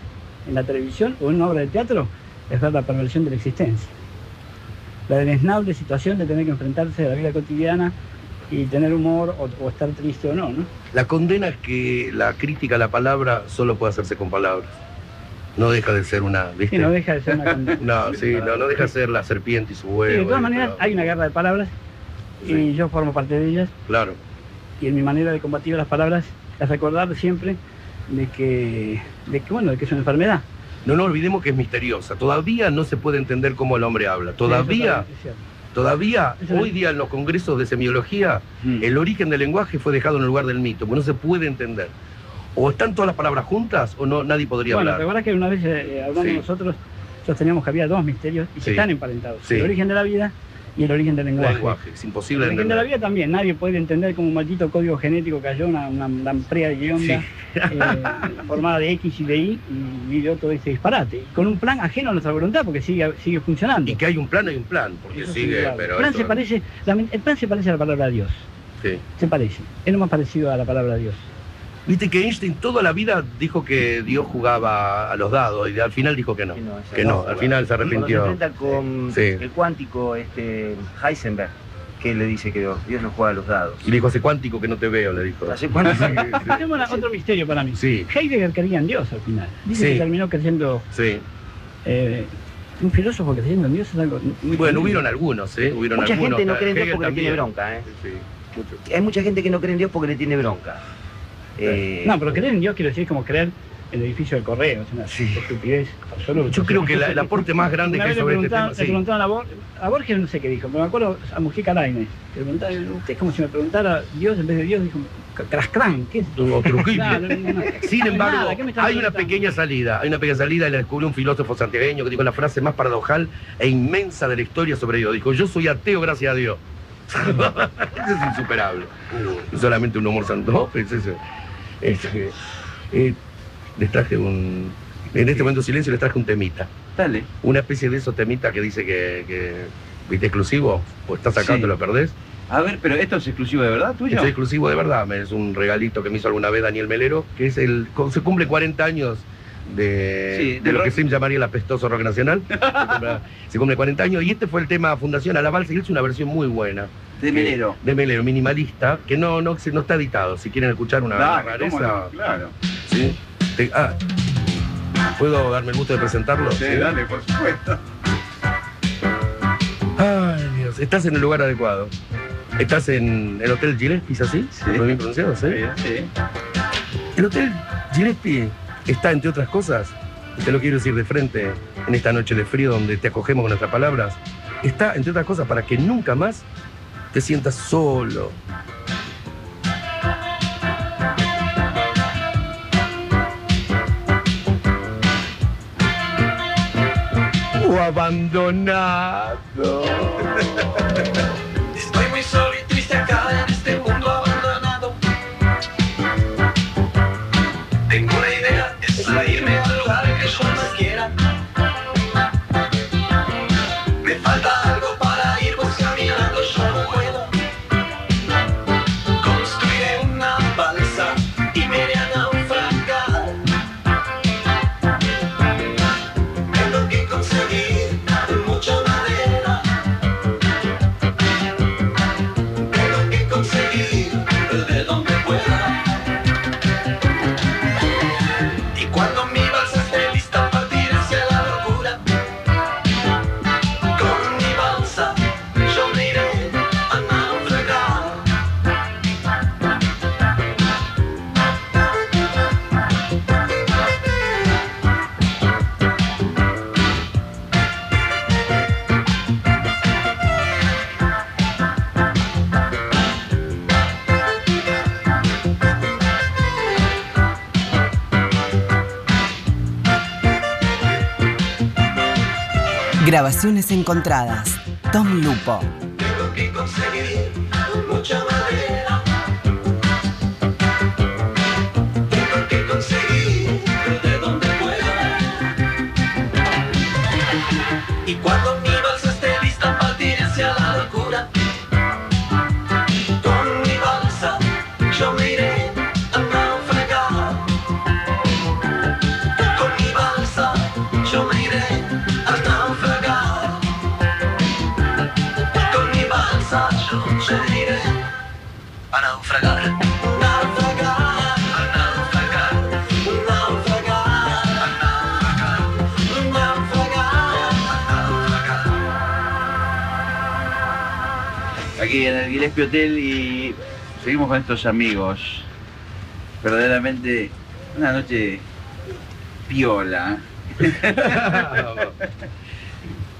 en 0.46 0.54
la 0.54 0.62
televisión 0.62 1.16
o 1.20 1.30
en 1.30 1.36
una 1.36 1.48
obra 1.48 1.60
de 1.60 1.68
teatro 1.68 2.06
es 2.50 2.60
ver 2.60 2.72
la 2.72 2.82
perversión 2.82 3.24
de 3.24 3.30
la 3.30 3.36
existencia. 3.36 3.88
La 5.08 5.16
deleznable 5.16 5.72
situación 5.72 6.18
de 6.18 6.26
tener 6.26 6.44
que 6.44 6.50
enfrentarse 6.50 7.06
a 7.06 7.08
la 7.10 7.14
vida 7.14 7.32
cotidiana 7.32 7.90
y 8.50 8.64
tener 8.66 8.92
humor 8.92 9.34
o, 9.38 9.64
o 9.64 9.68
estar 9.70 9.88
triste 9.90 10.28
o 10.28 10.34
no, 10.34 10.50
¿no? 10.50 10.64
La 10.92 11.06
condena 11.06 11.48
es 11.48 11.56
que 11.56 12.10
la 12.12 12.34
crítica 12.34 12.74
a 12.74 12.78
la 12.78 12.88
palabra 12.88 13.44
solo 13.48 13.76
puede 13.76 13.90
hacerse 13.90 14.16
con 14.16 14.30
palabras. 14.30 14.68
No 15.56 15.70
deja 15.70 15.92
de 15.92 16.02
ser 16.04 16.22
una, 16.22 16.46
no 16.72 16.90
deja 16.90 17.14
de 17.14 17.20
ser 17.22 17.34
una. 17.38 17.52
No, 17.80 18.14
sí, 18.14 18.34
no, 18.44 18.56
no 18.56 18.66
deja 18.68 18.84
de 18.84 18.88
ser 18.88 19.08
la 19.10 19.22
serpiente 19.22 19.72
y 19.74 19.76
su 19.76 19.88
huevo. 19.88 20.12
Sí, 20.12 20.18
de 20.20 20.24
todas 20.24 20.40
y- 20.40 20.42
maneras 20.42 20.70
hay 20.78 20.94
una 20.94 21.04
guerra 21.04 21.24
de 21.24 21.30
palabras 21.30 21.68
y 22.46 22.74
yo 22.74 22.88
formo 22.88 23.12
parte 23.12 23.38
de 23.38 23.48
ellas 23.48 23.68
Claro. 23.86 24.14
y 24.80 24.86
en 24.88 24.94
mi 24.94 25.02
manera 25.02 25.30
de 25.30 25.40
combatir 25.40 25.76
las 25.76 25.86
palabras 25.86 26.24
es 26.58 26.68
recordar 26.68 27.14
siempre 27.16 27.56
de 28.08 28.26
que, 28.28 29.00
de 29.26 29.40
que 29.40 29.52
bueno, 29.52 29.70
de 29.70 29.76
que 29.76 29.84
es 29.84 29.92
una 29.92 30.00
enfermedad. 30.00 30.40
No 30.86 30.96
nos 30.96 31.06
olvidemos 31.06 31.42
que 31.42 31.50
es 31.50 31.56
misteriosa. 31.56 32.16
Todavía 32.16 32.70
no 32.70 32.82
se 32.84 32.96
puede 32.96 33.18
entender 33.18 33.54
cómo 33.54 33.76
el 33.76 33.84
hombre 33.84 34.08
habla. 34.08 34.32
Todavía, 34.32 35.04
Sí, 35.22 35.28
todavía, 35.74 36.34
Eso 36.42 36.54
es- 36.56 36.60
hoy 36.60 36.70
día 36.70 36.90
en 36.90 36.98
los 36.98 37.08
congresos 37.08 37.58
de 37.58 37.66
semiología, 37.66 38.40
Mm. 38.64 38.82
el 38.82 38.98
origen 38.98 39.30
del 39.30 39.38
lenguaje 39.40 39.78
fue 39.78 39.92
dejado 39.92 40.16
en 40.16 40.22
el 40.22 40.26
lugar 40.26 40.46
del 40.46 40.58
mito, 40.58 40.86
porque 40.86 40.98
no 41.00 41.04
se 41.04 41.14
puede 41.14 41.46
entender. 41.46 41.88
O 42.54 42.70
están 42.70 42.94
todas 42.94 43.06
las 43.06 43.16
palabras 43.16 43.44
juntas 43.46 43.94
o 43.98 44.04
no 44.06 44.22
nadie 44.24 44.46
podría 44.46 44.74
cierto. 44.76 44.78
Bueno, 44.78 44.90
hablar. 44.92 45.00
recuerda 45.00 45.22
que 45.22 45.32
una 45.34 45.48
vez 45.48 45.60
eh, 45.64 46.02
hablando 46.06 46.30
Sí. 46.30 46.36
nosotros 46.36 46.74
sosteníamos 47.26 47.64
que 47.64 47.70
había 47.70 47.86
dos 47.86 48.04
misterios 48.04 48.48
y 48.56 48.58
Sí. 48.60 48.64
que 48.66 48.70
están 48.72 48.90
emparentados. 48.90 49.40
Sí. 49.44 49.54
El 49.54 49.62
origen 49.62 49.88
de 49.88 49.94
la 49.94 50.02
vida 50.02 50.32
y 50.76 50.84
el 50.84 50.90
origen 50.90 51.16
del 51.16 51.26
lenguaje. 51.26 51.54
lenguaje. 51.54 51.90
Es 51.94 52.00
El 52.02 52.08
imposible 52.08 52.46
origen 52.46 52.68
de 52.68 52.74
la 52.74 52.82
vida 52.82 52.98
también, 52.98 53.30
nadie 53.30 53.54
puede 53.54 53.76
entender 53.78 54.14
cómo 54.14 54.28
un 54.28 54.34
maldito 54.34 54.70
código 54.70 54.96
genético 54.98 55.38
cayó 55.40 55.66
una, 55.66 55.88
una 55.88 56.08
lamprea 56.08 56.68
de 56.70 56.76
guionda 56.76 57.14
eh, 57.54 57.80
formada 58.46 58.78
de 58.78 58.90
X 58.92 59.20
y 59.20 59.24
de 59.24 59.36
Y 59.36 59.50
y 59.52 59.60
vivió 60.10 60.34
todo 60.36 60.50
ese 60.52 60.70
disparate. 60.70 61.24
Con 61.34 61.46
un 61.46 61.58
plan 61.58 61.80
ajeno 61.80 62.10
a 62.10 62.12
nuestra 62.12 62.32
voluntad 62.32 62.64
porque 62.64 62.82
sigue, 62.82 63.12
sigue 63.22 63.40
funcionando. 63.40 63.90
Y 63.90 63.96
que 63.96 64.06
hay 64.06 64.16
un 64.16 64.28
plan, 64.28 64.46
hay 64.48 64.56
un 64.56 64.64
plan, 64.64 64.92
porque 65.02 65.22
Eso 65.22 65.32
sigue, 65.32 65.60
claro. 65.60 65.74
pero 65.78 65.94
el, 65.94 65.98
plan 66.00 66.14
se 66.14 66.24
parece, 66.24 66.62
el 66.86 67.20
plan 67.20 67.36
se 67.36 67.48
parece 67.48 67.68
a 67.70 67.72
la 67.72 67.78
palabra 67.78 68.08
Dios. 68.08 68.30
Se 69.18 69.26
parece. 69.28 69.62
Es 69.86 69.92
lo 69.92 69.98
más 69.98 70.08
parecido 70.10 70.50
a 70.50 70.56
la 70.56 70.64
palabra 70.64 70.96
Dios. 70.96 71.14
Viste 71.86 72.08
que 72.08 72.22
Einstein 72.24 72.54
toda 72.54 72.80
la 72.82 72.92
vida 72.92 73.24
dijo 73.40 73.64
que 73.64 74.02
Dios 74.02 74.24
jugaba 74.26 75.10
a 75.10 75.16
los 75.16 75.32
dados 75.32 75.68
y 75.68 75.80
al 75.80 75.90
final 75.90 76.14
dijo 76.14 76.36
que 76.36 76.46
no. 76.46 76.54
Que 76.54 76.60
no, 76.60 76.78
esa 76.78 76.94
Que 76.96 77.04
no, 77.04 77.24
al 77.26 77.36
final 77.36 77.66
se 77.66 77.74
Cuando 77.74 77.88
se 77.90 77.96
arrepintió. 77.96 78.18
enfrenta 78.26 78.50
con 78.50 79.12
Sí. 79.12 79.20
el 79.20 79.50
cuántico 79.50 80.14
este 80.14 80.76
Heisenberg, 81.04 81.50
que 82.00 82.14
le 82.14 82.26
dice 82.26 82.52
que 82.52 82.60
Dios 82.88 83.02
no 83.02 83.10
juega 83.10 83.32
a 83.32 83.34
los 83.34 83.46
dados. 83.48 83.74
Y 83.84 83.90
le 83.90 83.96
dijo, 83.96 84.06
hace 84.06 84.20
cuántico 84.20 84.60
que 84.60 84.68
no 84.68 84.76
te 84.76 84.88
veo, 84.88 85.12
le 85.12 85.24
dijo. 85.24 85.50
¿Hace 85.50 85.68
cuánto? 85.68 85.92
Tenemos 86.46 86.70
una- 86.76 86.84
otro 86.92 87.10
misterio 87.10 87.46
para 87.48 87.64
mí. 87.64 87.74
Sí, 87.74 88.06
Heidegger 88.14 88.52
creía 88.52 88.78
en 88.78 88.86
Dios 88.86 89.12
al 89.12 89.20
final. 89.20 89.48
Dice 89.64 89.86
Sí. 89.86 89.92
que 89.94 89.98
terminó 89.98 90.28
creyendo. 90.28 90.82
sí. 90.92 91.18
eh, 91.84 92.24
un 92.80 92.90
filósofo 92.90 93.32
creyendo 93.34 93.66
en 93.68 93.74
Dios 93.74 93.88
es 93.92 93.98
algo. 94.00 94.20
muy 94.42 94.56
Bueno, 94.56 94.80
hubieron 94.80 95.06
algunos, 95.06 95.56
¿eh? 95.58 95.72
Hubieron 95.72 96.00
Mucha 96.00 96.14
algunos. 96.14 96.38
gente 96.38 96.52
no 96.52 96.58
cree 96.58 96.70
en 96.70 96.74
Dios 96.76 96.88
porque 96.92 97.08
le 97.08 97.12
tiene 97.14 97.32
bronca, 97.32 97.76
¿eh? 97.76 97.82
Sí, 98.02 98.08
sí, 98.10 98.14
mucho. 98.56 98.94
Hay 98.94 99.00
mucha 99.00 99.22
gente 99.22 99.42
que 99.42 99.50
no 99.50 99.60
cree 99.60 99.72
en 99.72 99.78
Dios 99.78 99.90
porque 99.92 100.08
le 100.08 100.16
tiene 100.16 100.36
bronca. 100.36 100.80
Eh, 101.58 102.04
No, 102.06 102.18
pero 102.18 102.32
creer 102.32 102.54
en 102.54 102.60
Dios 102.60 102.74
quiere 102.74 102.90
decir 102.90 103.06
como 103.06 103.24
creer 103.24 103.50
en 103.92 104.00
el 104.00 104.06
edificio 104.06 104.36
del 104.36 104.44
correo. 104.44 104.82
Es 104.82 104.92
una 104.92 105.06
Sí. 105.06 105.34
estupidez 105.38 105.88
absoluta. 106.16 106.50
Yo 106.50 106.64
creo 106.64 106.84
que 106.84 106.96
la- 106.96 107.08
el 107.08 107.18
aporte 107.18 107.52
más 107.52 107.70
grande 107.70 107.98
Una 107.98 108.04
que 108.06 108.10
hay 108.12 108.16
sobre 108.16 108.36
este 108.36 108.48
tema. 108.48 108.68
le 108.70 108.74
sí. 108.74 108.82
preguntaban 108.84 109.20
a, 109.20 109.26
Bor- 109.26 109.46
a 109.80 109.88
Borges, 109.90 110.18
no 110.18 110.26
sé 110.26 110.40
qué 110.40 110.48
dijo, 110.48 110.68
pero 110.68 110.80
me 110.82 110.88
acuerdo 110.88 111.18
a 111.34 111.40
Mujica 111.40 111.74
Lainez. 111.74 112.08
que 112.32 112.40
Le 112.40 112.44
preguntaban, 112.44 112.92
usted 112.92 113.12
es 113.12 113.18
como 113.18 113.32
si 113.32 113.42
me 113.42 113.48
preguntara 113.48 114.02
Dios 114.18 114.38
en 114.38 114.46
vez 114.46 114.56
de 114.56 114.62
Dios, 114.64 114.82
dijo, 114.82 114.98
Crascrán, 115.50 116.06
¿qué 116.12 116.20
es? 116.20 116.26
O 116.38 116.62
Trujillo. 116.62 116.94
Claro, 117.02 117.28
no, 117.28 117.36
no, 117.36 117.52
no. 117.54 117.62
Sin 117.88 118.06
embargo, 118.06 118.36
nada, 118.38 118.56
¿qué 118.56 118.64
me 118.64 118.70
están 118.70 118.84
hay 118.86 118.96
una 118.96 119.10
pequeña 119.10 119.50
salida, 119.50 120.00
hay 120.00 120.08
una 120.08 120.18
pequeña 120.18 120.36
salida 120.38 120.68
y 120.68 120.70
la 120.70 120.78
descubrió 120.78 121.08
un 121.08 121.14
filósofo 121.14 121.54
santiagueño 121.56 122.04
que 122.04 122.10
dijo 122.10 122.22
la 122.22 122.32
frase 122.32 122.60
más 122.62 122.74
paradojal 122.74 123.28
e 123.58 123.68
inmensa 123.68 124.28
de 124.28 124.36
la 124.36 124.42
historia 124.42 124.76
sobre 124.76 124.98
Dios. 124.98 125.12
Dijo, 125.14 125.32
yo 125.34 125.46
soy 125.46 125.68
ateo 125.68 126.00
gracias 126.00 126.32
a 126.32 126.34
Dios. 126.34 126.56
Eso 127.12 128.14
es 128.14 128.26
insuperable. 128.30 128.84
Solamente 129.58 129.98
un 129.98 130.06
humor 130.06 130.24
santo. 130.26 130.70
Es 130.74 130.90
eso. 130.92 131.14
Este, 131.82 132.30
eh, 132.92 133.14
les 133.78 133.90
traje 133.90 134.16
un... 134.16 134.70
En 135.14 135.28
este 135.28 135.42
momento 135.42 135.60
de 135.60 135.66
silencio 135.66 135.90
les 135.90 136.00
traje 136.00 136.18
un 136.18 136.24
temita. 136.24 136.66
Dale. 136.96 137.24
Una 137.42 137.58
especie 137.60 137.90
de 137.90 137.98
esos 137.98 138.14
temitas 138.16 138.52
que 138.52 138.60
dice 138.60 138.86
que, 138.86 139.24
que 139.26 139.52
¿viste 140.08 140.26
exclusivo? 140.26 140.80
O 141.06 141.14
estás 141.14 141.36
acá, 141.36 141.56
Sí. 141.56 141.60
te 141.60 141.66
lo 141.66 141.76
perdés. 141.78 142.10
A 142.48 142.60
ver, 142.60 142.78
pero 142.82 142.94
esto 142.96 143.16
es 143.16 143.26
exclusivo 143.26 143.62
de 143.62 143.70
verdad 143.70 143.94
tuyo. 143.96 144.18
Es 144.18 144.24
exclusivo 144.24 144.68
de 144.68 144.74
verdad, 144.74 145.10
es 145.12 145.32
un 145.32 145.54
regalito 145.54 146.02
que 146.02 146.10
me 146.10 146.18
hizo 146.18 146.28
alguna 146.28 146.50
vez 146.50 146.62
Daniel 146.62 146.86
Melero, 146.88 147.24
que 147.36 147.46
es 147.46 147.56
el. 147.58 147.86
Se 148.10 148.20
cumple 148.20 148.46
40 148.46 148.84
años 148.84 149.18
de, 149.74 150.36
Sí, 150.38 150.52
de 150.54 150.60
del 150.60 150.74
lo 150.74 150.84
que 150.84 150.90
se 150.90 151.04
llamaría 151.04 151.36
el 151.36 151.42
apestoso 151.42 151.88
rock 151.88 152.02
nacional. 152.02 152.42
Se 152.48 152.58
cumple- 152.58 153.18
se 153.48 153.58
cumple 153.58 153.76
40 153.76 154.02
años 154.02 154.22
y 154.22 154.30
este 154.30 154.46
fue 154.46 154.60
el 154.62 154.68
tema 154.68 154.96
Fundación 154.96 155.36
a 155.36 155.42
la 155.42 155.50
Balsa 155.50 155.72
y 155.74 155.78
es 155.78 155.90
una 155.90 156.00
versión 156.00 156.28
muy 156.28 156.46
buena. 156.46 156.86
De 157.20 157.30
Melero. 157.32 157.76
De 157.84 157.94
Melero, 157.94 158.22
minimalista, 158.24 158.98
que 159.06 159.16
no, 159.16 159.40
no, 159.42 159.56
no 159.72 159.80
está 159.80 159.94
editado. 159.94 160.36
Si 160.38 160.50
quieren 160.50 160.70
escuchar 160.70 161.02
una 161.02 161.16
Dale, 161.16 161.42
rareza. 161.50 162.06
Claro. 162.12 162.48
¿sí? 162.90 163.14
Te- 163.56 163.70
ah, 163.74 163.92
¿Puedo 165.18 165.50
darme 165.50 165.70
el 165.72 165.76
gusto 165.78 165.92
de 165.92 165.98
presentarlo? 166.00 166.50
Sí, 166.52 166.64
dale, 166.76 167.04
por 167.04 167.22
supuesto. 167.22 167.78
Ay, 169.98 170.48
Dios, 170.58 170.78
estás 170.78 171.04
en 171.06 171.14
el 171.14 171.20
lugar 171.20 171.42
adecuado. 171.42 171.88
Estás 172.58 172.88
en 172.88 173.40
el 173.42 173.52
Hotel 173.52 173.76
Gillespie, 173.78 174.14
¿es 174.14 174.20
así? 174.20 174.46
Sí. 174.50 174.70
¿Muy 174.70 174.86
bien 174.86 174.96
pronunciado? 174.98 175.34
¿sí? 175.36 175.46
Sí. 175.76 176.04
El 177.16 177.24
Hotel 177.26 177.52
Gillespie 177.94 178.48
está, 178.86 179.12
entre 179.12 179.30
otras 179.30 179.48
cosas, 179.48 179.88
y 180.38 180.42
te 180.42 180.52
lo 180.52 180.60
quiero 180.60 180.76
decir 180.76 180.94
de 180.94 181.04
frente, 181.04 181.52
en 181.86 181.94
esta 181.94 182.12
noche 182.12 182.34
de 182.34 182.44
frío 182.44 182.70
donde 182.70 182.96
te 182.96 183.08
acogemos 183.08 183.42
con 183.42 183.50
nuestras 183.50 183.70
palabras, 183.70 184.14
está, 184.62 184.94
entre 184.94 185.10
otras 185.10 185.26
cosas, 185.26 185.46
para 185.46 185.62
que 185.62 185.78
nunca 185.78 186.14
más 186.14 186.42
te 187.12 187.20
sientas 187.20 187.54
solo. 187.54 188.32
O 197.68 197.80
abandonado. 197.80 199.36
Estoy 201.76 202.06
muy 202.10 202.22
solo 202.22 202.52
y 202.60 202.64
triste 202.68 202.96
acá 202.96 203.46
Grabaciones 273.12 273.70
encontradas. 273.70 274.58
Tom 274.90 275.06
Lupo. 275.20 275.60
Tengo 275.98 276.32
que 276.34 276.50
conseguir 276.50 277.30
mucha 277.86 278.14
madera. 278.20 278.31
Aquí 321.92 322.06
en 322.06 322.16
el 322.16 322.30
Gillespie 322.30 322.64
Hotel 322.64 322.98
y 322.98 323.54
seguimos 324.02 324.26
con 324.26 324.40
estos 324.40 324.64
amigos. 324.64 325.42
Verdaderamente 326.42 327.28
una 327.76 327.92
noche 327.92 328.38
piola. 329.46 330.16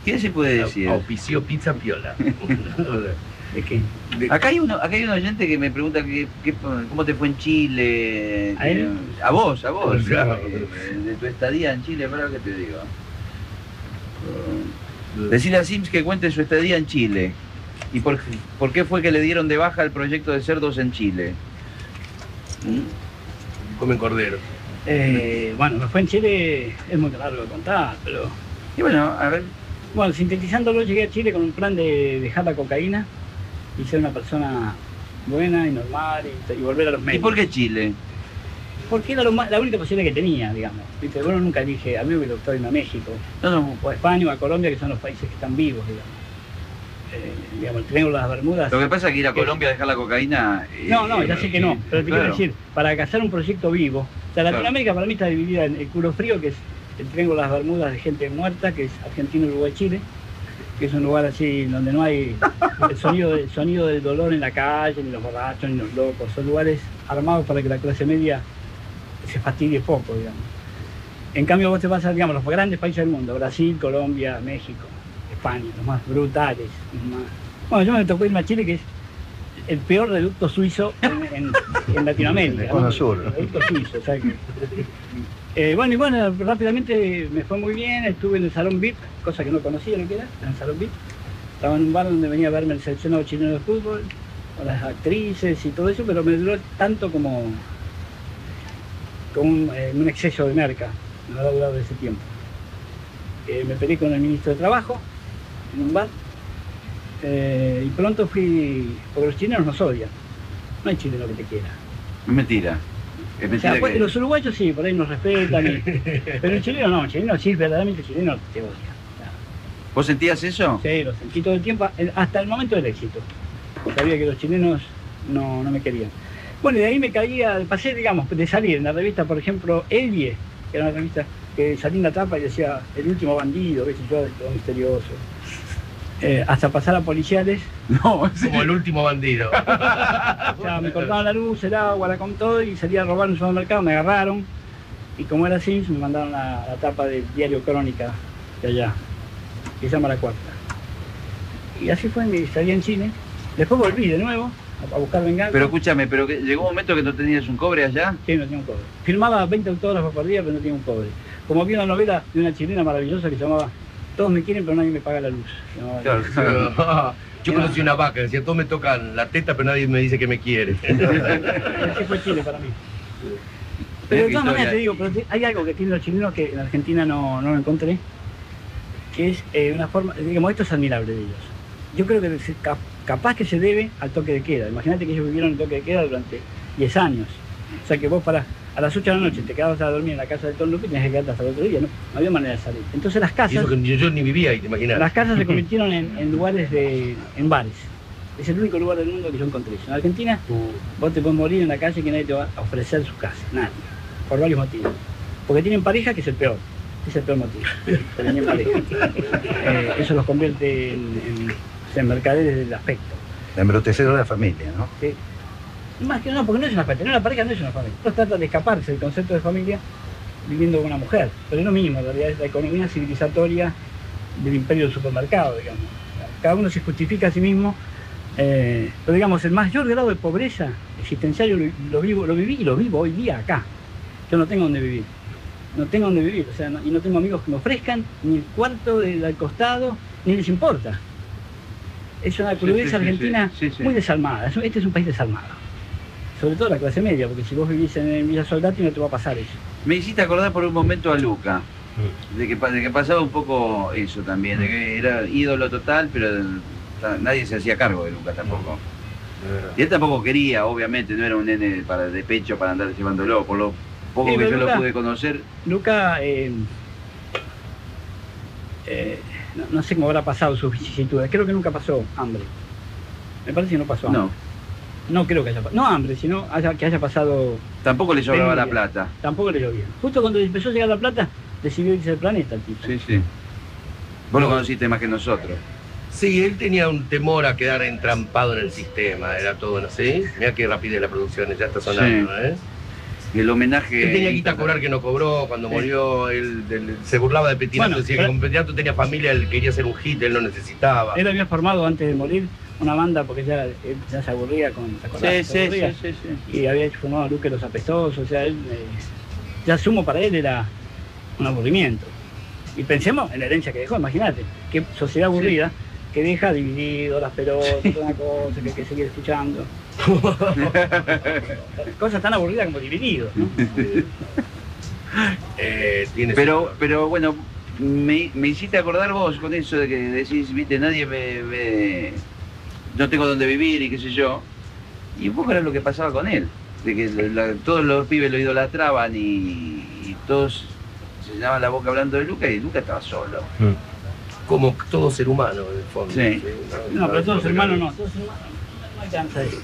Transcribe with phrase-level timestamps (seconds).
[0.07, 0.88] ¿Qué se puede decir?
[0.88, 2.14] Auspició pizza piola.
[4.31, 7.29] Acá hay uno, acá hay un oyente que me pregunta qué- qué- cómo te fue
[7.29, 8.57] en Chile.
[8.59, 8.88] ¿A él?
[9.23, 10.02] A vos, a vos.
[10.05, 10.41] Claro.
[11.05, 12.79] De tu estadía en Chile, para que te digo.
[15.29, 17.35] Decirle a Sims que cuente su estadía en Chile.
[17.90, 18.20] ¿Y por,
[18.56, 21.42] por qué fue que le dieron de baja el proyecto de cerdos en Chile?
[22.62, 22.92] ¿Mm?
[23.78, 24.38] Comen cordero.
[24.84, 28.42] Eh, bueno, me fue en Chile, es muy largo de contar, pero
[28.76, 29.54] Y bueno, a ver,
[29.92, 33.12] bueno, sintetizándolo, llegué a Chile con un plan de dejar la cocaína
[33.76, 34.82] y ser una persona
[35.24, 37.22] buena y normal y, y volver a los ¿y medios.
[37.22, 37.96] por qué Chile?
[38.86, 40.96] Porque era lo más- la única posibilidad que tenía, digamos.
[41.00, 41.22] ¿Viste?
[41.22, 43.94] Bueno, nunca dije, a mí me hubiera gustado irme a México, No, no, o a
[43.94, 46.22] España o a Colombia, que son los países que están vivos, digamos.
[47.12, 48.73] Eh, digamos, el Triángulo de las Bermudas.
[48.73, 50.66] Lo que pasa es que ir a Colombia a dejar la cocaína.
[50.73, 53.71] eh, No, no, ya sé que no, pero te quiero decir, para cazar un proyecto
[53.71, 54.57] vivo, o sea, Claro.
[54.57, 56.54] Latinoamérica para mí está dividida en el culo frío, que es
[56.99, 60.00] el Triángulo de las Bermudas de gente muerta, que es Argentina, Uruguay, Chile,
[60.78, 62.35] que es un lugar así donde no hay
[62.90, 66.31] el sonido, el sonido del dolor en la calle, ni los borrachos, ni los locos,
[66.35, 68.40] son lugares armados para que la clase media
[69.31, 70.40] se fastidie poco, digamos.
[71.35, 74.85] En cambio vos te vas a, digamos, los grandes países del mundo, Brasil, Colombia, México,
[75.32, 77.22] España, los más brutales, los más...
[77.68, 78.82] Bueno, yo me tocó irme a Chile, que es
[79.66, 81.52] el peor reducto suizo en, en-
[81.96, 82.62] en Latinoamérica.
[82.64, 82.92] El cono ¿no?
[82.92, 83.22] sur.
[83.24, 84.38] El reducto suizo, o sea que-
[85.54, 89.44] Eh, bueno, y bueno, rápidamente me fue muy bien, estuve en el Salón VIP, cosa
[89.44, 90.92] que no conocía lo que era, en el Salón VIP.
[91.54, 94.02] Estaba en un bar donde venía a verme el seleccionado chileno de fútbol,
[94.56, 97.52] con las actrices y todo eso, pero me duró tanto como,
[99.34, 100.92] como un, eh, un exceso de merca,
[101.28, 102.22] me habrá durado ese tiempo.
[103.46, 105.00] Eh, me peleé con el ministro de Trabajo
[105.73, 106.14] en un bar
[107.21, 110.12] eh, y pronto fui, porque los chilenos nos odian,
[110.85, 111.85] no hay chileno que te quiera.
[112.26, 112.88] Es mentira.
[113.37, 115.85] Es O mentira sea, pues, que- los uruguayos sí, por ahí nos respetan, y-
[116.41, 118.99] pero el chileno no, el chileno sí, verdaderamente el chileno te odia.
[119.95, 120.83] ¿Vos sentías eso?
[120.83, 123.31] Sí, lo sentí todo el tiempo, hasta el momento del éxito.
[123.88, 126.14] Sabía que los chilenos no, no me querían.
[126.62, 129.87] Bueno, y de ahí me caía, pasé, digamos, de salir en la revista, por ejemplo,
[129.91, 133.87] Elvie, que era una revista que salí en la tapa y decía, el último bandido,
[133.87, 135.23] qué sé yo, todo misterioso.
[136.23, 138.47] Eh, hasta pasar a policiales, No, sí.
[138.47, 139.50] Como el último bandido.
[140.59, 143.26] o sea, me cortaban la luz, el agua, la con todo, y salía a robar
[143.26, 144.45] en un supermercado, me agarraron,
[145.19, 148.12] y como era así, me mandaron a la tapa del diario Crónica
[148.62, 148.93] de allá,
[149.81, 150.38] que se llama La Cuarta.
[151.81, 153.11] Y así fue, me salí en Chile.
[153.57, 154.50] Después volví de nuevo
[154.93, 155.52] a, a buscar venganza.
[155.52, 158.14] Pero escúchame, pero que llegó un momento que no tenías un cobre allá.
[158.25, 158.81] Sí, no tenía un cobre.
[159.05, 161.09] Firmaba 20 autógrafos por día, pero no tenía un cobre.
[161.49, 163.69] Como vi una novela de una chilena maravillosa que se llamaba
[164.16, 165.47] Todos me quieren, pero nadie me paga la luz.
[165.76, 167.19] Llamaba Claro, así.
[167.45, 170.28] Yo conocí una vaca, decía, todos me tocan la teta, pero nadie me dice que
[170.28, 170.76] me quiere.
[171.92, 172.69] Así fue Chile para mí.
[174.09, 176.52] Pero de qué todas maneras te digo, pero hay algo que tienen los chilenos que
[176.52, 177.99] en Argentina no, no lo encontré,
[179.16, 181.37] que es eh, una forma, digamos, esto es admirable de ellos.
[181.97, 182.54] Yo creo que se-
[183.07, 184.69] capaz que se debe al toque de queda.
[184.69, 186.40] Imagínate que ellos vivieron el toque de queda durante
[186.76, 187.26] 10 años.
[187.85, 190.12] O sea que vos para a las 8 de la noche te quedabas a dormir
[190.12, 191.87] en la casa de Tom Lupe y tenías que quedarte hasta el otro día, no,
[192.12, 192.81] no había manera de salir.
[192.95, 194.99] Entonces las Y casas, eso que yo, ni vivía ahí, te imaginas.
[194.99, 197.73] las casas se convirtieron en, en lugares de, en bares.
[198.41, 199.75] Es el único lugar del mundo que yo encontré.
[199.87, 200.38] En Argentina
[200.99, 203.37] Vos te puedes morir en la calle que nadie te va a ofrecer su casa,
[203.52, 203.69] nadie,
[204.29, 204.93] por varios motivos.
[205.47, 206.57] Porque tienen pareja, que es el peor,
[207.07, 207.64] es el peor motivo,
[208.17, 208.71] tienen pareja.
[209.64, 211.55] Eh, eso los convierte en, en,
[211.95, 213.14] en mercaderes del aspecto.
[213.57, 214.88] Embrutecedor de la familia, ¿no?
[214.99, 215.12] ¿sí?
[216.06, 217.99] Más que no, porque no es una familia, no, la pareja no es una familia.
[218.02, 219.85] Uno trata de escaparse del concepto de familia
[220.44, 223.78] viviendo con una mujer, pero es lo mismo, en realidad es la economía civilizatoria
[224.35, 225.94] del imperio del supermercado, digamos.
[226.40, 227.78] Cada uno se justifica a sí mismo,
[228.37, 232.56] eh, pero digamos, el mayor grado de pobreza existencial yo lo, lo vivo, lo viví
[232.62, 233.73] y lo vivo hoy día acá.
[234.28, 235.12] Yo no tengo donde vivir,
[235.73, 238.38] no tengo donde vivir, o sea, no- y no tengo amigos que me ofrezcan ni
[238.38, 241.06] el cuarto del al costado, ni les importa.
[242.21, 244.47] Es una crudeza sí, sí, argentina sí, muy desalmada.
[244.49, 245.62] Es- Este es un país desalmado.
[246.42, 248.99] Sobre todo la clase media, porque si vos vivís en, en Villa Soldati no te
[249.00, 249.61] va a pasar eso.
[249.84, 251.68] Me hiciste acordar por un momento a Luca,
[252.28, 256.28] de que, de que pasaba un poco eso también, de que era ídolo total, pero
[257.20, 258.80] nadie se hacía cargo de Luca tampoco.
[259.76, 263.46] Y él tampoco quería, obviamente, no era un nene para, de pecho para andar llevándolo,
[263.46, 263.78] por lo
[264.12, 265.46] poco Sí, que yo Luca- lo pude conocer.
[265.64, 266.52] Luca, eh,
[268.84, 271.30] eh, no, no sé cómo habrá pasado sus vicisitudes.
[271.30, 272.52] Creo que nunca pasó hambre.
[273.44, 274.22] Me parece que no pasó hambre.
[274.22, 274.34] No,
[275.08, 275.76] No creo que haya pasado.
[275.76, 277.56] No hambre, sino haya- que haya pasado.
[277.82, 279.08] tampoco le sobraba la plata.
[279.21, 279.84] Tampoco le llovía.
[280.00, 281.28] Justo cuando empezó a llegar la plata,
[281.62, 282.86] decidió irse del planeta el tipo.
[282.86, 283.21] Sí, sí.
[284.30, 285.50] Vos lo conociste más que nosotros.
[286.10, 290.25] Sí, él tenía un temor a quedar entrampado en el sistema, era todo, ¿no sé?
[290.38, 292.43] Mira qué rapidez la producción, ya está sonando, Sí.
[292.45, 292.54] ¿eh?
[293.34, 294.02] Y el homenaje.
[294.04, 295.75] Él tenía guita a cobrar que no cobró, cuando Sí.
[295.75, 299.32] murió, él, él se burlaba de Petinato, Bueno, decía pero- que con Petinato tenía familia,
[299.32, 301.15] él quería ser un hit, él no necesitaba.
[301.17, 302.47] Él había formado antes de morir
[302.78, 305.00] una banda porque ya, él ya se aburría con.
[305.00, 305.37] ¿te acordás?
[305.39, 306.28] Sí, Se sí, sí, sí, sí.
[306.47, 309.06] y había hecho formado a Luque los apestosos, o sea, él, eh,
[309.65, 310.75] ya sumo para él era
[311.39, 312.17] un aburrimiento.
[312.75, 315.76] Y pensemos en la herencia que dejó, imagínate, qué sociedad aburrida
[316.11, 319.73] que deja dividido las pelotas, una cosa que hay que seguir escuchando.
[321.99, 323.32] Cosas tan aburridas como dividido.
[323.35, 323.52] ¿no?
[325.56, 330.78] Eh, Pero, pero bueno, me, me hiciste acordar vos con eso de que decís, viste,
[330.78, 332.25] nadie me, me-
[332.97, 334.43] no tengo dónde vivir y qué sé yo.
[335.19, 336.49] Y un poco era lo que pasaba con él,
[336.85, 340.67] de que la- todos los pibes lo idolatraban y, y todos
[341.21, 343.43] se llenaban la boca hablando de Luca y Luca estaba solo.
[344.47, 346.13] como todo ser humano, en el fondo.
[346.15, 346.43] Sí.
[346.93, 349.57] No, pero todos hermanos no, todos hermanos no, no alcanza eso.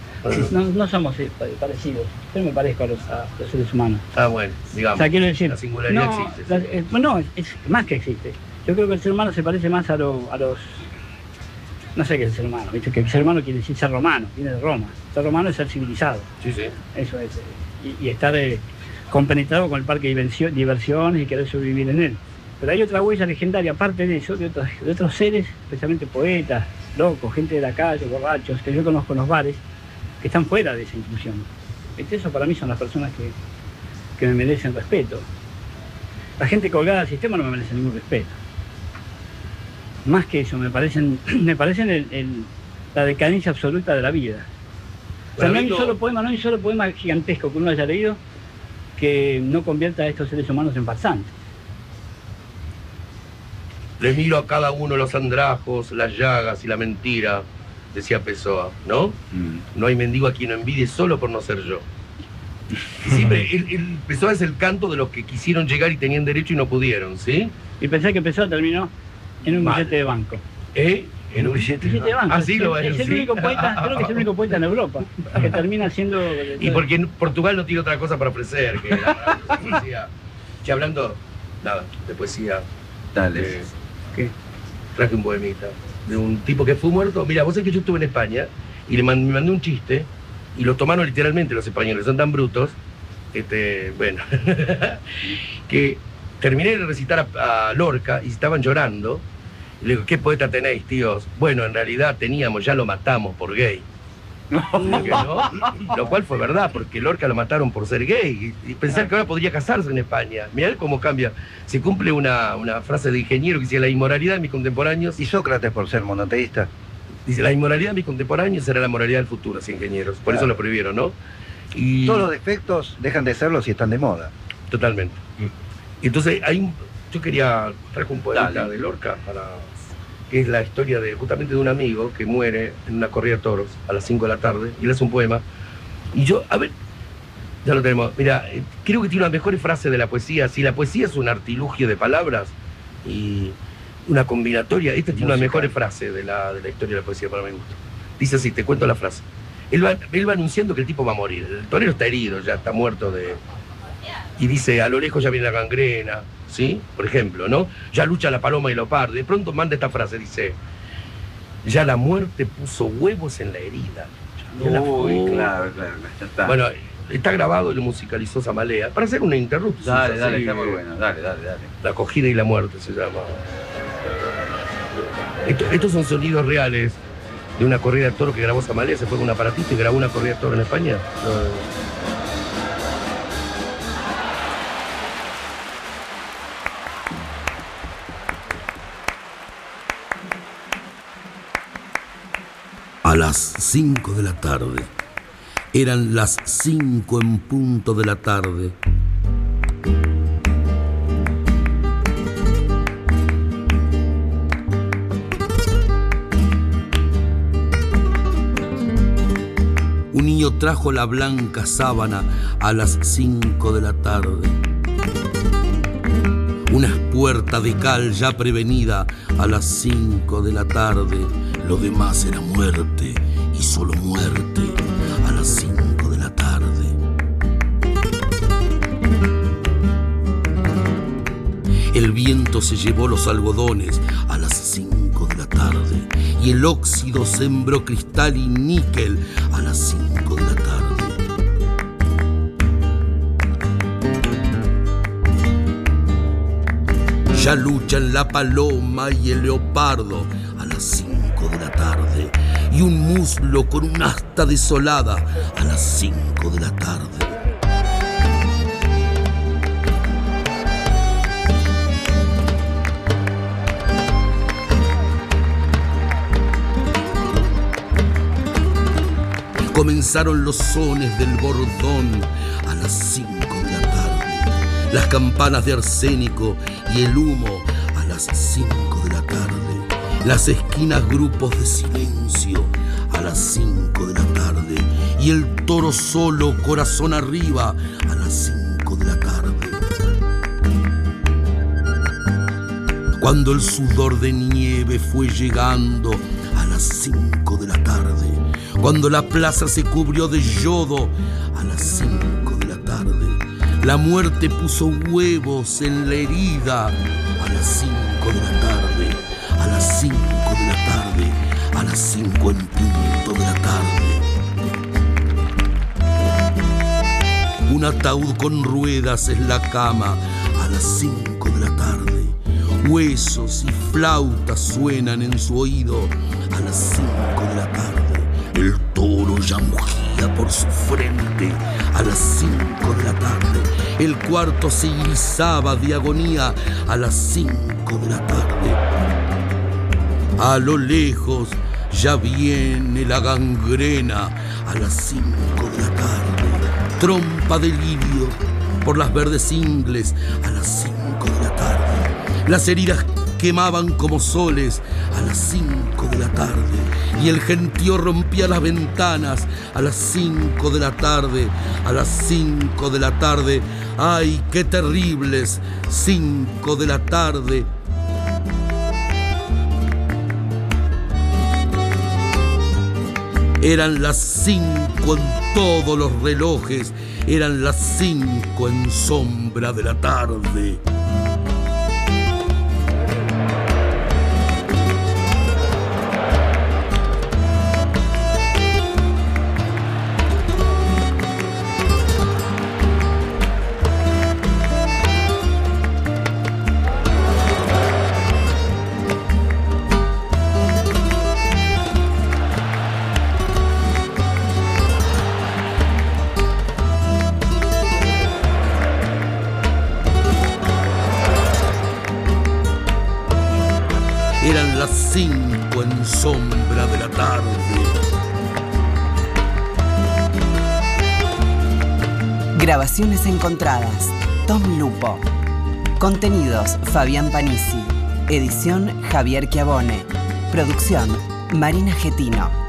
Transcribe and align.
No, 0.52 0.64
no 0.64 0.86
somos 0.86 1.18
eh, 1.18 1.30
pa- 1.36 1.46
parecidos. 1.58 2.06
Yo 2.34 2.42
me 2.42 2.52
parezco 2.52 2.84
a 2.84 2.86
los, 2.86 3.08
a 3.08 3.26
los 3.38 3.50
seres 3.50 3.72
humanos. 3.72 4.00
Ah, 4.14 4.28
bueno, 4.28 4.54
O 4.72 4.76
digamos. 4.76 4.98
sea, 4.98 5.10
quiero 5.10 5.26
decir, 5.26 5.50
la 5.50 5.56
singularidad 5.56 6.06
no, 6.06 6.28
existe. 6.28 6.44
la- 6.58 6.64
eh, 6.64 6.84
no, 6.90 7.18
es, 7.18 7.26
es 7.34 7.58
más 7.68 7.84
que 7.86 7.96
existe. 7.96 8.32
Yo 8.66 8.74
creo 8.74 8.86
que 8.88 8.94
el 8.94 9.00
ser 9.00 9.12
humano 9.12 9.32
se 9.32 9.42
parece 9.42 9.68
más 9.68 9.88
a, 9.90 9.96
lo- 9.96 10.30
a 10.32 10.36
los... 10.38 10.58
No 11.98 12.04
sé 12.04 12.16
qué 12.16 12.24
es 12.24 12.30
el 12.30 12.36
ser 12.36 12.46
humano, 12.46 12.70
¿viste? 12.72 12.92
que 12.92 13.00
el 13.00 13.08
ser 13.08 13.22
humano 13.22 13.42
quiere 13.42 13.58
decir 13.58 13.76
ser 13.76 13.90
romano, 13.90 14.28
viene 14.36 14.52
de 14.52 14.60
Roma. 14.60 14.86
Ser 15.12 15.24
romano 15.24 15.48
es 15.48 15.56
ser 15.56 15.68
civilizado, 15.68 16.20
Sí, 16.40 16.52
sí. 16.52 16.62
eso 16.96 17.18
es. 17.18 17.36
eh, 17.36 17.40
Y, 18.00 18.06
y 18.06 18.08
estar 18.10 18.34
eh, 18.36 18.56
compenetrado 19.10 19.68
con 19.68 19.80
el 19.80 19.84
parque 19.84 20.14
de 20.14 20.50
diversiones 20.54 21.22
y 21.22 21.26
querer 21.26 21.48
sobrevivir 21.48 21.88
en 21.88 22.00
él. 22.00 22.16
Pero 22.60 22.70
hay 22.70 22.82
otra 22.82 23.02
huella 23.02 23.26
legendaria, 23.26 23.72
aparte 23.72 24.06
de 24.06 24.16
eso, 24.16 24.36
de 24.36 24.46
otros, 24.46 24.68
de 24.80 24.92
otros 24.92 25.12
seres, 25.12 25.44
especialmente 25.64 26.06
poetas, 26.06 26.64
locos, 26.96 27.34
gente 27.34 27.56
de 27.56 27.60
la 27.62 27.72
calle, 27.72 28.06
borrachos, 28.06 28.62
que 28.62 28.72
yo 28.72 28.84
conozco 28.84 29.12
en 29.14 29.18
los 29.18 29.28
bares, 29.28 29.56
que 30.22 30.28
están 30.28 30.46
fuera 30.46 30.74
de 30.76 30.84
esa 30.84 30.96
inclusión. 30.96 31.34
Eso 32.10 32.30
para 32.30 32.46
mí 32.46 32.54
son 32.54 32.68
las 32.68 32.78
personas 32.78 33.10
que, 33.16 33.28
que 34.20 34.26
me 34.28 34.34
merecen 34.34 34.72
respeto. 34.72 35.18
La 36.38 36.46
gente 36.46 36.70
colgada 36.70 37.00
del 37.00 37.08
sistema 37.08 37.36
no 37.36 37.42
me 37.42 37.50
merece 37.50 37.74
ningún 37.74 37.94
respeto. 37.94 38.28
Más 40.08 40.26
que 40.26 40.40
eso, 40.40 40.56
me 40.58 40.70
parecen, 40.70 41.18
me 41.42 41.54
parecen 41.54 41.90
el- 41.90 42.06
el- 42.10 42.44
la 42.94 43.04
decadencia 43.04 43.50
absoluta 43.52 43.94
de 43.94 44.02
la 44.02 44.10
vida. 44.10 44.44
O 45.36 45.40
sea, 45.40 45.50
no 45.50 45.58
hay 45.58 45.70
un 45.70 45.76
solo 45.76 45.96
poema, 45.96 46.22
no 46.22 46.28
hay 46.30 46.36
un 46.36 46.42
solo 46.42 46.58
poema 46.58 46.90
gigantesco 46.90 47.52
que 47.52 47.58
uno 47.58 47.70
haya 47.70 47.86
leído 47.86 48.16
que 48.98 49.40
no 49.44 49.62
convierta 49.62 50.02
a 50.02 50.08
estos 50.08 50.28
seres 50.28 50.50
humanos 50.50 50.74
en 50.74 50.84
farsantes. 50.84 51.30
Les 54.00 54.16
miro 54.16 54.36
a 54.38 54.46
cada 54.46 54.70
uno 54.72 54.96
los 54.96 55.14
andrajos, 55.14 55.92
las 55.92 56.16
llagas 56.16 56.64
y 56.64 56.68
la 56.68 56.76
mentira, 56.76 57.42
decía 57.94 58.20
Pessoa, 58.22 58.70
¿no? 58.86 59.08
Mm. 59.32 59.58
No 59.78 59.86
hay 59.86 59.96
mendigo 59.96 60.26
a 60.26 60.32
quien 60.32 60.50
no 60.50 60.56
envidie 60.56 60.86
solo 60.86 61.18
por 61.20 61.30
no 61.30 61.40
ser 61.40 61.62
yo. 61.64 61.80
Y 63.06 63.10
siempre, 63.10 63.48
el, 63.56 63.68
el 63.72 63.98
Pessoa 64.06 64.32
es 64.32 64.40
el 64.40 64.56
canto 64.56 64.88
de 64.88 64.96
los 64.96 65.10
que 65.10 65.24
quisieron 65.24 65.66
llegar 65.68 65.92
y 65.92 65.96
tenían 65.96 66.24
derecho 66.24 66.52
y 66.52 66.56
no 66.56 66.66
pudieron, 66.66 67.18
¿sí? 67.18 67.48
Y 67.80 67.88
pensé 67.88 68.12
que 68.12 68.18
empezó 68.18 68.48
terminó 68.48 68.88
en 69.44 69.56
un 69.58 69.64
billete 69.64 69.96
de 69.96 70.04
banco. 70.04 70.36
¿Eh? 70.74 71.04
En 71.34 71.46
un 71.46 71.52
billete. 71.54 71.86
Billete 71.86 72.06
de 72.06 72.14
banco. 72.14 72.34
Ah, 72.34 72.42
sí, 72.42 72.58
lo 72.58 72.76
es, 72.78 72.86
es, 72.86 73.00
es 73.00 73.06
el 73.08 73.12
único 73.14 73.36
poeta, 73.36 73.76
creo 73.84 73.96
que 73.98 74.02
es 74.04 74.10
el 74.10 74.16
único 74.16 74.34
poeta 74.34 74.56
en 74.56 74.64
Europa 74.64 75.00
que 75.40 75.50
termina 75.50 75.90
siendo. 75.90 76.20
Y 76.60 76.70
porque 76.70 76.94
en 76.96 77.08
Portugal 77.08 77.56
no 77.56 77.64
tiene 77.64 77.80
otra 77.80 77.98
cosa 77.98 78.16
para 78.18 78.30
ofrecer 78.30 78.78
que 78.80 78.90
la 78.90 79.38
poesía. 79.62 80.08
Y 80.66 80.70
hablando, 80.70 81.14
nada, 81.64 81.84
de 82.06 82.14
poesía, 82.14 82.60
Dale. 83.14 83.60
¿Qué? 84.14 84.28
traje 84.96 85.14
un 85.14 85.22
poemita 85.22 85.66
de 86.08 86.16
un 86.16 86.38
tipo 86.38 86.64
que 86.64 86.74
fue 86.74 86.90
muerto. 86.90 87.24
Mira, 87.24 87.42
vos 87.42 87.54
sabés 87.54 87.64
que 87.66 87.70
yo 87.72 87.80
estuve 87.80 87.96
en 87.98 88.02
España 88.04 88.46
y 88.88 88.96
le 88.96 89.02
man- 89.02 89.26
me 89.26 89.32
mandé 89.32 89.50
un 89.50 89.60
chiste 89.60 90.04
y 90.58 90.64
lo 90.64 90.74
tomaron 90.76 91.06
literalmente 91.06 91.54
los 91.54 91.66
españoles, 91.66 92.04
son 92.04 92.16
tan 92.16 92.32
brutos, 92.32 92.70
este, 93.32 93.92
bueno, 93.96 94.22
que 95.68 95.98
terminé 96.40 96.76
de 96.76 96.86
recitar 96.86 97.26
a, 97.34 97.68
a 97.68 97.74
Lorca 97.74 98.20
y 98.24 98.28
estaban 98.28 98.62
llorando. 98.62 99.20
Y 99.82 99.86
le 99.86 99.94
digo, 99.94 100.06
¿qué 100.06 100.18
poeta 100.18 100.48
tenéis, 100.48 100.84
tíos? 100.84 101.26
Bueno, 101.38 101.64
en 101.64 101.74
realidad 101.74 102.16
teníamos, 102.18 102.64
ya 102.64 102.74
lo 102.74 102.84
matamos 102.84 103.34
por 103.36 103.54
gay. 103.54 103.82
Lo 105.96 106.06
cual 106.08 106.22
fue 106.22 106.38
verdad, 106.38 106.70
porque 106.72 107.00
Lorca 107.00 107.28
lo 107.28 107.34
mataron 107.34 107.70
por 107.70 107.86
ser 107.86 108.06
gay. 108.06 108.54
Y, 108.66 108.74
pensar 108.74 109.08
que 109.08 109.14
ahora 109.14 109.26
podría 109.26 109.52
casarse 109.52 109.90
en 109.90 109.98
España. 109.98 110.48
Mirá 110.54 110.74
cómo 110.76 111.00
cambia. 111.00 111.32
Se 111.66 111.80
cumple 111.80 112.12
una, 112.12 112.56
una 112.56 112.80
frase 112.80 113.10
de 113.10 113.18
ingeniero 113.18 113.58
que 113.58 113.64
decía 113.64 113.80
la 113.80 113.88
inmoralidad 113.88 114.34
de 114.34 114.40
mis 114.40 114.50
contemporáneos. 114.50 115.20
¿Y 115.20 115.26
Sócrates 115.26 115.70
por 115.70 115.88
ser 115.88 116.02
monoteísta? 116.02 116.68
Dice, 117.26 117.42
la 117.42 117.52
inmoralidad 117.52 117.90
de 117.90 117.96
mis 117.96 118.04
contemporáneos 118.06 118.64
será 118.64 118.80
la 118.80 118.88
moralidad 118.88 119.18
del 119.18 119.26
futuro, 119.26 119.58
así 119.58 119.72
ingenieros. 119.72 120.16
Por 120.18 120.34
eso 120.34 120.46
lo 120.46 120.56
prohibieron, 120.56 120.96
¿no? 120.96 121.12
Y 121.74 122.06
Todos 122.06 122.20
los 122.20 122.30
defectos 122.30 122.96
dejan 123.00 123.24
de 123.24 123.34
serlo 123.34 123.60
si 123.60 123.72
están 123.72 123.90
de 123.90 123.98
moda. 123.98 124.30
totalmente. 124.70 125.14
Entonces, 126.02 126.40
hay 126.44 126.58
un- 126.60 126.72
yo 127.12 127.20
quería 127.20 127.72
trajo 127.94 128.12
un 128.14 128.20
poema 128.20 128.50
Dale. 128.50 128.70
de 128.70 128.78
Lorca 128.78 129.16
para 129.26 129.42
que 130.30 130.40
es 130.40 130.48
la 130.48 130.62
historia 130.62 131.00
de 131.00 131.14
justamente 131.14 131.54
de 131.54 131.60
un 131.60 131.68
amigo 131.68 132.12
que 132.16 132.26
muere 132.26 132.72
en 132.86 132.96
una 132.96 133.08
corrida 133.08 133.36
de 133.36 133.42
toros 133.42 133.68
a 133.88 133.94
las 133.94 134.04
5 134.04 134.26
de 134.26 134.28
la 134.34 134.36
tarde 134.36 134.72
y 134.80 134.84
le 134.86 134.92
hace 134.92 135.02
un 135.02 135.10
poema. 135.10 135.40
Y 136.14 136.24
yo, 136.24 136.44
a 136.50 136.58
ver, 136.58 136.70
ya 137.64 137.74
lo 137.74 137.80
tenemos. 137.80 138.12
Mira, 138.18 138.46
eh, 138.52 138.62
creo 138.84 139.00
que 139.00 139.08
tiene 139.08 139.24
una 139.24 139.30
mejor 139.32 139.56
frase 139.58 139.88
de 139.88 139.96
la 139.96 140.06
poesía. 140.06 140.48
Si 140.48 140.62
la 140.62 140.72
poesía 140.74 141.06
es 141.06 141.16
un 141.16 141.28
artilugio 141.30 141.88
de 141.88 141.96
palabras 141.96 142.48
y 143.06 143.50
una 144.06 144.26
combinatoria, 144.26 144.92
esta 144.94 145.12
tiene 145.12 145.26
una 145.26 145.36
mejor 145.38 145.66
frase 145.70 146.10
de 146.12 146.22
la, 146.24 146.52
de 146.52 146.60
la 146.62 146.68
historia 146.68 146.96
de 146.96 147.00
la 147.00 147.06
poesía 147.06 147.28
para 147.30 147.42
mi 147.42 147.50
gusto. 147.52 147.74
Dice 148.20 148.36
así, 148.36 148.50
te 148.50 148.64
cuento 148.64 148.86
la 148.86 148.94
frase. 148.94 149.22
Él 149.70 149.84
va, 149.84 149.96
él 150.12 150.28
va 150.28 150.32
anunciando 150.34 150.74
que 150.74 150.82
el 150.82 150.86
tipo 150.86 151.04
va 151.06 151.12
a 151.12 151.14
morir. 151.14 151.46
El 151.50 151.66
torero 151.68 151.92
está 151.92 152.04
herido, 152.06 152.40
ya 152.40 152.54
está 152.54 152.72
muerto 152.72 153.10
de... 153.10 153.34
Y 154.40 154.46
dice, 154.46 154.80
a 154.82 154.88
lo 154.88 155.00
lejos 155.00 155.22
ya 155.22 155.30
viene 155.30 155.46
la 155.46 155.52
gangrena, 155.52 156.20
¿sí? 156.50 156.80
Por 156.96 157.06
ejemplo, 157.06 157.48
¿no? 157.48 157.66
Ya 157.92 158.06
lucha 158.06 158.30
la 158.30 158.40
paloma 158.40 158.70
y 158.70 158.72
el 158.72 158.76
leopardo. 158.76 159.14
De 159.14 159.24
pronto 159.24 159.52
manda 159.52 159.74
esta 159.74 159.90
frase, 159.90 160.18
dice, 160.18 160.52
ya 161.66 161.84
la 161.84 161.96
muerte 161.96 162.46
puso 162.46 162.86
huevos 162.86 163.40
en 163.40 163.52
la 163.52 163.58
herida. 163.58 164.06
Ya 164.62 164.70
la- 164.70 164.80
Uy, 164.80 165.24
claro, 165.32 165.70
claro, 165.72 165.90
ya 166.20 166.26
está. 166.26 166.46
Bueno, 166.46 166.66
está 167.10 167.32
grabado 167.32 167.72
y 167.72 167.74
lo 167.74 167.82
musicalizó 167.82 168.40
Samalea 168.40 168.90
para 168.90 169.06
hacer 169.06 169.22
una 169.22 169.36
interrupción. 169.36 169.94
dale, 169.94 170.18
dale, 170.18 170.36
así, 170.36 170.42
está 170.44 170.54
muy 170.54 170.68
bueno. 170.68 170.96
Dale, 170.96 171.20
dale, 171.20 171.42
dale. 171.42 171.60
La 171.82 171.90
acogida 171.90 172.28
y 172.28 172.34
la 172.34 172.44
muerte 172.44 172.78
se 172.80 172.92
llama. 172.92 173.20
Esto- 175.46 175.64
estos 175.72 175.92
son 175.92 176.04
sonidos 176.04 176.46
reales 176.46 176.92
de 177.58 177.64
una 177.64 177.78
corrida 177.78 178.06
de 178.06 178.12
toro 178.12 178.32
que 178.32 178.40
grabó 178.42 178.62
Samalea, 178.62 178.96
se 178.96 179.06
fue 179.06 179.16
con 179.18 179.24
un 179.24 179.30
aparatito 179.30 179.74
y 179.74 179.76
grabó 179.76 179.96
una 179.96 180.08
corrida 180.08 180.34
de 180.34 180.40
toro 180.40 180.54
en 180.54 180.60
España. 180.60 180.96
Las 193.18 193.54
5 193.58 194.12
de 194.12 194.22
la 194.22 194.40
tarde. 194.40 194.80
Eran 195.72 196.14
las 196.14 196.36
5 196.44 197.20
en 197.20 197.38
punto 197.40 197.92
de 197.92 198.04
la 198.04 198.14
tarde. 198.14 198.72
Un 210.12 210.24
niño 210.24 210.56
trajo 210.58 210.92
la 210.92 211.04
blanca 211.04 211.66
sábana 211.66 212.22
a 212.60 212.72
las 212.72 213.00
5 213.02 213.72
de 213.72 213.80
la 213.80 213.94
tarde. 213.94 214.48
Una 216.72 216.94
puerta 217.10 217.60
de 217.60 217.74
cal 217.74 218.12
ya 218.12 218.36
prevenida 218.36 219.08
a 219.40 219.48
las 219.48 219.64
5 219.64 220.40
de 220.40 220.52
la 220.52 220.64
tarde. 220.66 221.47
Lo 221.68 221.76
demás 221.76 222.24
era 222.24 222.40
muerte 222.40 223.14
y 223.52 223.62
solo 223.62 223.92
muerte 224.00 224.62
a 225.26 225.32
las 225.32 225.46
5 225.46 226.08
de 226.08 226.16
la 226.16 226.34
tarde. 226.34 226.96
El 231.92 232.12
viento 232.12 232.62
se 232.62 232.74
llevó 232.74 233.06
los 233.06 233.26
algodones 233.26 234.00
a 234.28 234.38
las 234.38 234.54
5 234.54 235.26
de 235.26 235.36
la 235.36 235.46
tarde 235.46 236.08
y 236.42 236.52
el 236.52 236.64
óxido 236.64 237.26
sembró 237.26 237.84
cristal 237.84 238.38
y 238.38 238.48
níquel 238.48 239.18
a 239.52 239.60
las 239.60 239.76
5 239.76 240.36
de 240.36 240.42
la 240.42 240.54
tarde. 240.54 240.88
Ya 247.44 247.54
luchan 247.54 248.14
la 248.14 248.26
paloma 248.26 249.10
y 249.10 249.32
el 249.32 249.42
leopardo 249.42 250.24
y 252.78 252.80
un 252.80 253.00
muslo 253.12 253.68
con 253.68 253.82
un 253.82 254.00
asta 254.00 254.46
desolada 254.46 255.16
a 255.56 255.64
las 255.64 255.80
5 255.80 256.48
de 256.50 256.60
la 256.60 256.70
tarde. 256.76 257.08
Comenzaron 269.74 270.44
los 270.44 270.56
sones 270.56 271.18
del 271.18 271.34
bordón 271.38 272.20
a 272.68 272.74
las 272.76 272.92
5 272.92 273.32
de 273.56 273.72
la 273.72 273.90
tarde, 273.90 274.90
las 274.92 275.06
campanas 275.06 275.64
de 275.64 275.72
arsénico 275.72 276.56
y 276.94 277.02
el 277.02 277.16
humo 277.16 277.60
a 277.96 278.04
las 278.04 278.28
5 278.32 279.00
de 279.02 279.10
la 279.10 279.22
tarde, 279.22 279.88
las 280.24 280.46
esquinas 280.46 281.04
grupos 281.08 281.50
de 281.58 281.66
silencio 281.66 282.47
las 283.28 283.38
5 283.38 284.06
de 284.06 284.14
la 284.14 284.24
tarde 284.32 284.76
y 285.20 285.28
el 285.28 285.54
toro 285.66 285.92
solo 285.92 286.56
corazón 286.62 287.12
arriba 287.12 287.74
a 288.08 288.14
las 288.14 288.52
5 288.78 288.96
de 288.96 289.04
la 289.04 289.20
tarde. 289.20 289.70
Cuando 293.20 293.52
el 293.52 293.60
sudor 293.60 294.18
de 294.18 294.32
nieve 294.32 294.98
fue 294.98 295.28
llegando 295.28 296.12
a 296.56 296.64
las 296.68 296.82
5 296.82 297.56
de 297.58 297.66
la 297.66 297.84
tarde, 297.84 298.30
cuando 298.80 299.10
la 299.10 299.20
plaza 299.20 299.68
se 299.68 299.84
cubrió 299.84 300.26
de 300.28 300.40
yodo 300.40 301.10
a 301.54 301.64
las 301.64 301.82
5 301.82 302.56
de 302.56 302.66
la 302.66 302.82
tarde, 302.82 303.26
la 303.84 303.98
muerte 303.98 304.48
puso 304.48 304.86
huevos 304.86 305.82
en 305.82 306.08
la 306.08 306.14
herida 306.14 306.86
a 306.86 307.52
las 307.52 307.84
5 308.22 308.32
de 308.32 308.40
la 308.40 308.60
tarde, 308.60 309.10
a 309.60 309.66
las 309.66 310.00
5 310.00 310.16
de 310.16 310.66
la 310.66 310.86
tarde, 310.86 311.32
a 311.76 311.82
las 311.82 311.98
5 311.98 312.50
en 312.52 312.56
punto 312.56 313.07
de 313.32 313.40
la 313.40 313.54
tarde. 313.54 314.20
Un 317.72 317.84
ataúd 317.84 318.36
con 318.36 318.64
ruedas 318.64 319.28
en 319.28 319.48
la 319.48 319.60
cama 319.70 320.16
a 320.60 320.68
las 320.68 320.82
5 320.82 321.50
de 321.50 321.60
la 321.60 321.76
tarde. 321.76 322.26
Huesos 322.88 323.64
y 323.66 323.72
flautas 323.92 324.60
suenan 324.60 325.22
en 325.22 325.38
su 325.38 325.58
oído 325.58 326.08
a 326.56 326.60
las 326.60 326.96
5 326.96 327.42
de 327.48 327.54
la 327.54 327.72
tarde. 327.72 328.24
El 328.54 328.78
toro 328.94 329.38
ya 329.38 329.58
mugía 329.58 330.34
por 330.34 330.50
su 330.50 330.66
frente 330.66 331.52
a 331.94 332.02
las 332.02 332.18
5 332.18 332.94
de 332.94 333.04
la 333.04 333.18
tarde. 333.18 333.60
El 333.98 334.18
cuarto 334.18 334.70
se 334.70 334.88
irisaba 334.88 335.76
de 335.76 335.94
agonía 335.94 336.54
a 336.88 336.96
las 336.96 337.14
5 337.14 337.98
de 337.98 338.10
la 338.10 338.26
tarde. 338.26 338.76
A 340.38 340.58
lo 340.58 340.78
lejos 340.78 341.48
ya 341.92 342.16
viene 342.16 343.04
la 343.04 343.20
gangrena 343.20 344.28
a 344.66 344.74
las 344.74 344.92
5 344.94 345.26
de 345.70 345.82
la 345.82 345.94
tarde. 345.94 346.98
Trompa 347.00 347.58
de 347.58 347.68
lirio 347.68 348.28
por 348.84 348.98
las 348.98 349.12
verdes 349.12 349.50
ingles 349.52 350.14
a 350.44 350.50
las 350.50 350.84
5 350.84 351.24
de 351.24 351.42
la 351.42 351.56
tarde. 351.56 352.48
Las 352.48 352.68
heridas 352.68 353.04
quemaban 353.38 353.92
como 353.92 354.20
soles 354.20 354.82
a 355.16 355.20
las 355.22 355.38
5 355.38 356.08
de 356.10 356.18
la 356.18 356.28
tarde. 356.32 356.62
Y 357.22 357.28
el 357.28 357.40
gentío 357.40 357.96
rompía 357.96 358.48
las 358.48 358.60
ventanas 358.60 359.46
a 359.74 359.80
las 359.80 359.94
5 359.94 360.70
de 360.70 360.80
la 360.80 360.92
tarde. 360.96 361.48
A 361.86 361.92
las 361.92 362.08
5 362.08 362.90
de 362.90 362.98
la 362.98 363.18
tarde. 363.18 363.62
¡Ay, 363.96 364.42
qué 364.50 364.64
terribles! 364.64 365.60
5 365.88 366.76
de 366.76 366.86
la 366.86 366.98
tarde. 366.98 367.64
Eran 373.68 374.00
las 374.00 374.16
5 374.16 375.18
en 375.18 375.54
todos 375.54 375.98
los 375.98 376.22
relojes. 376.22 376.94
Eran 377.26 377.62
las 377.62 377.76
5 377.98 378.66
en 378.66 378.90
sombra 378.90 379.74
de 379.74 379.82
la 379.82 379.94
tarde. 380.00 380.78
Sombra 416.18 416.84
de 416.88 416.98
la 416.98 417.08
tarde. 417.10 417.48
Grabaciones 422.58 423.24
encontradas. 423.24 424.08
Tom 424.48 424.80
Lupo. 424.80 425.16
Contenidos 426.00 426.76
Fabián 426.82 427.30
Panisi. 427.30 427.84
Edición 428.28 429.00
Javier 429.04 429.48
Chiavone. 429.48 430.04
Producción 430.50 431.08
Marina 431.52 431.92
Getino. 431.92 432.67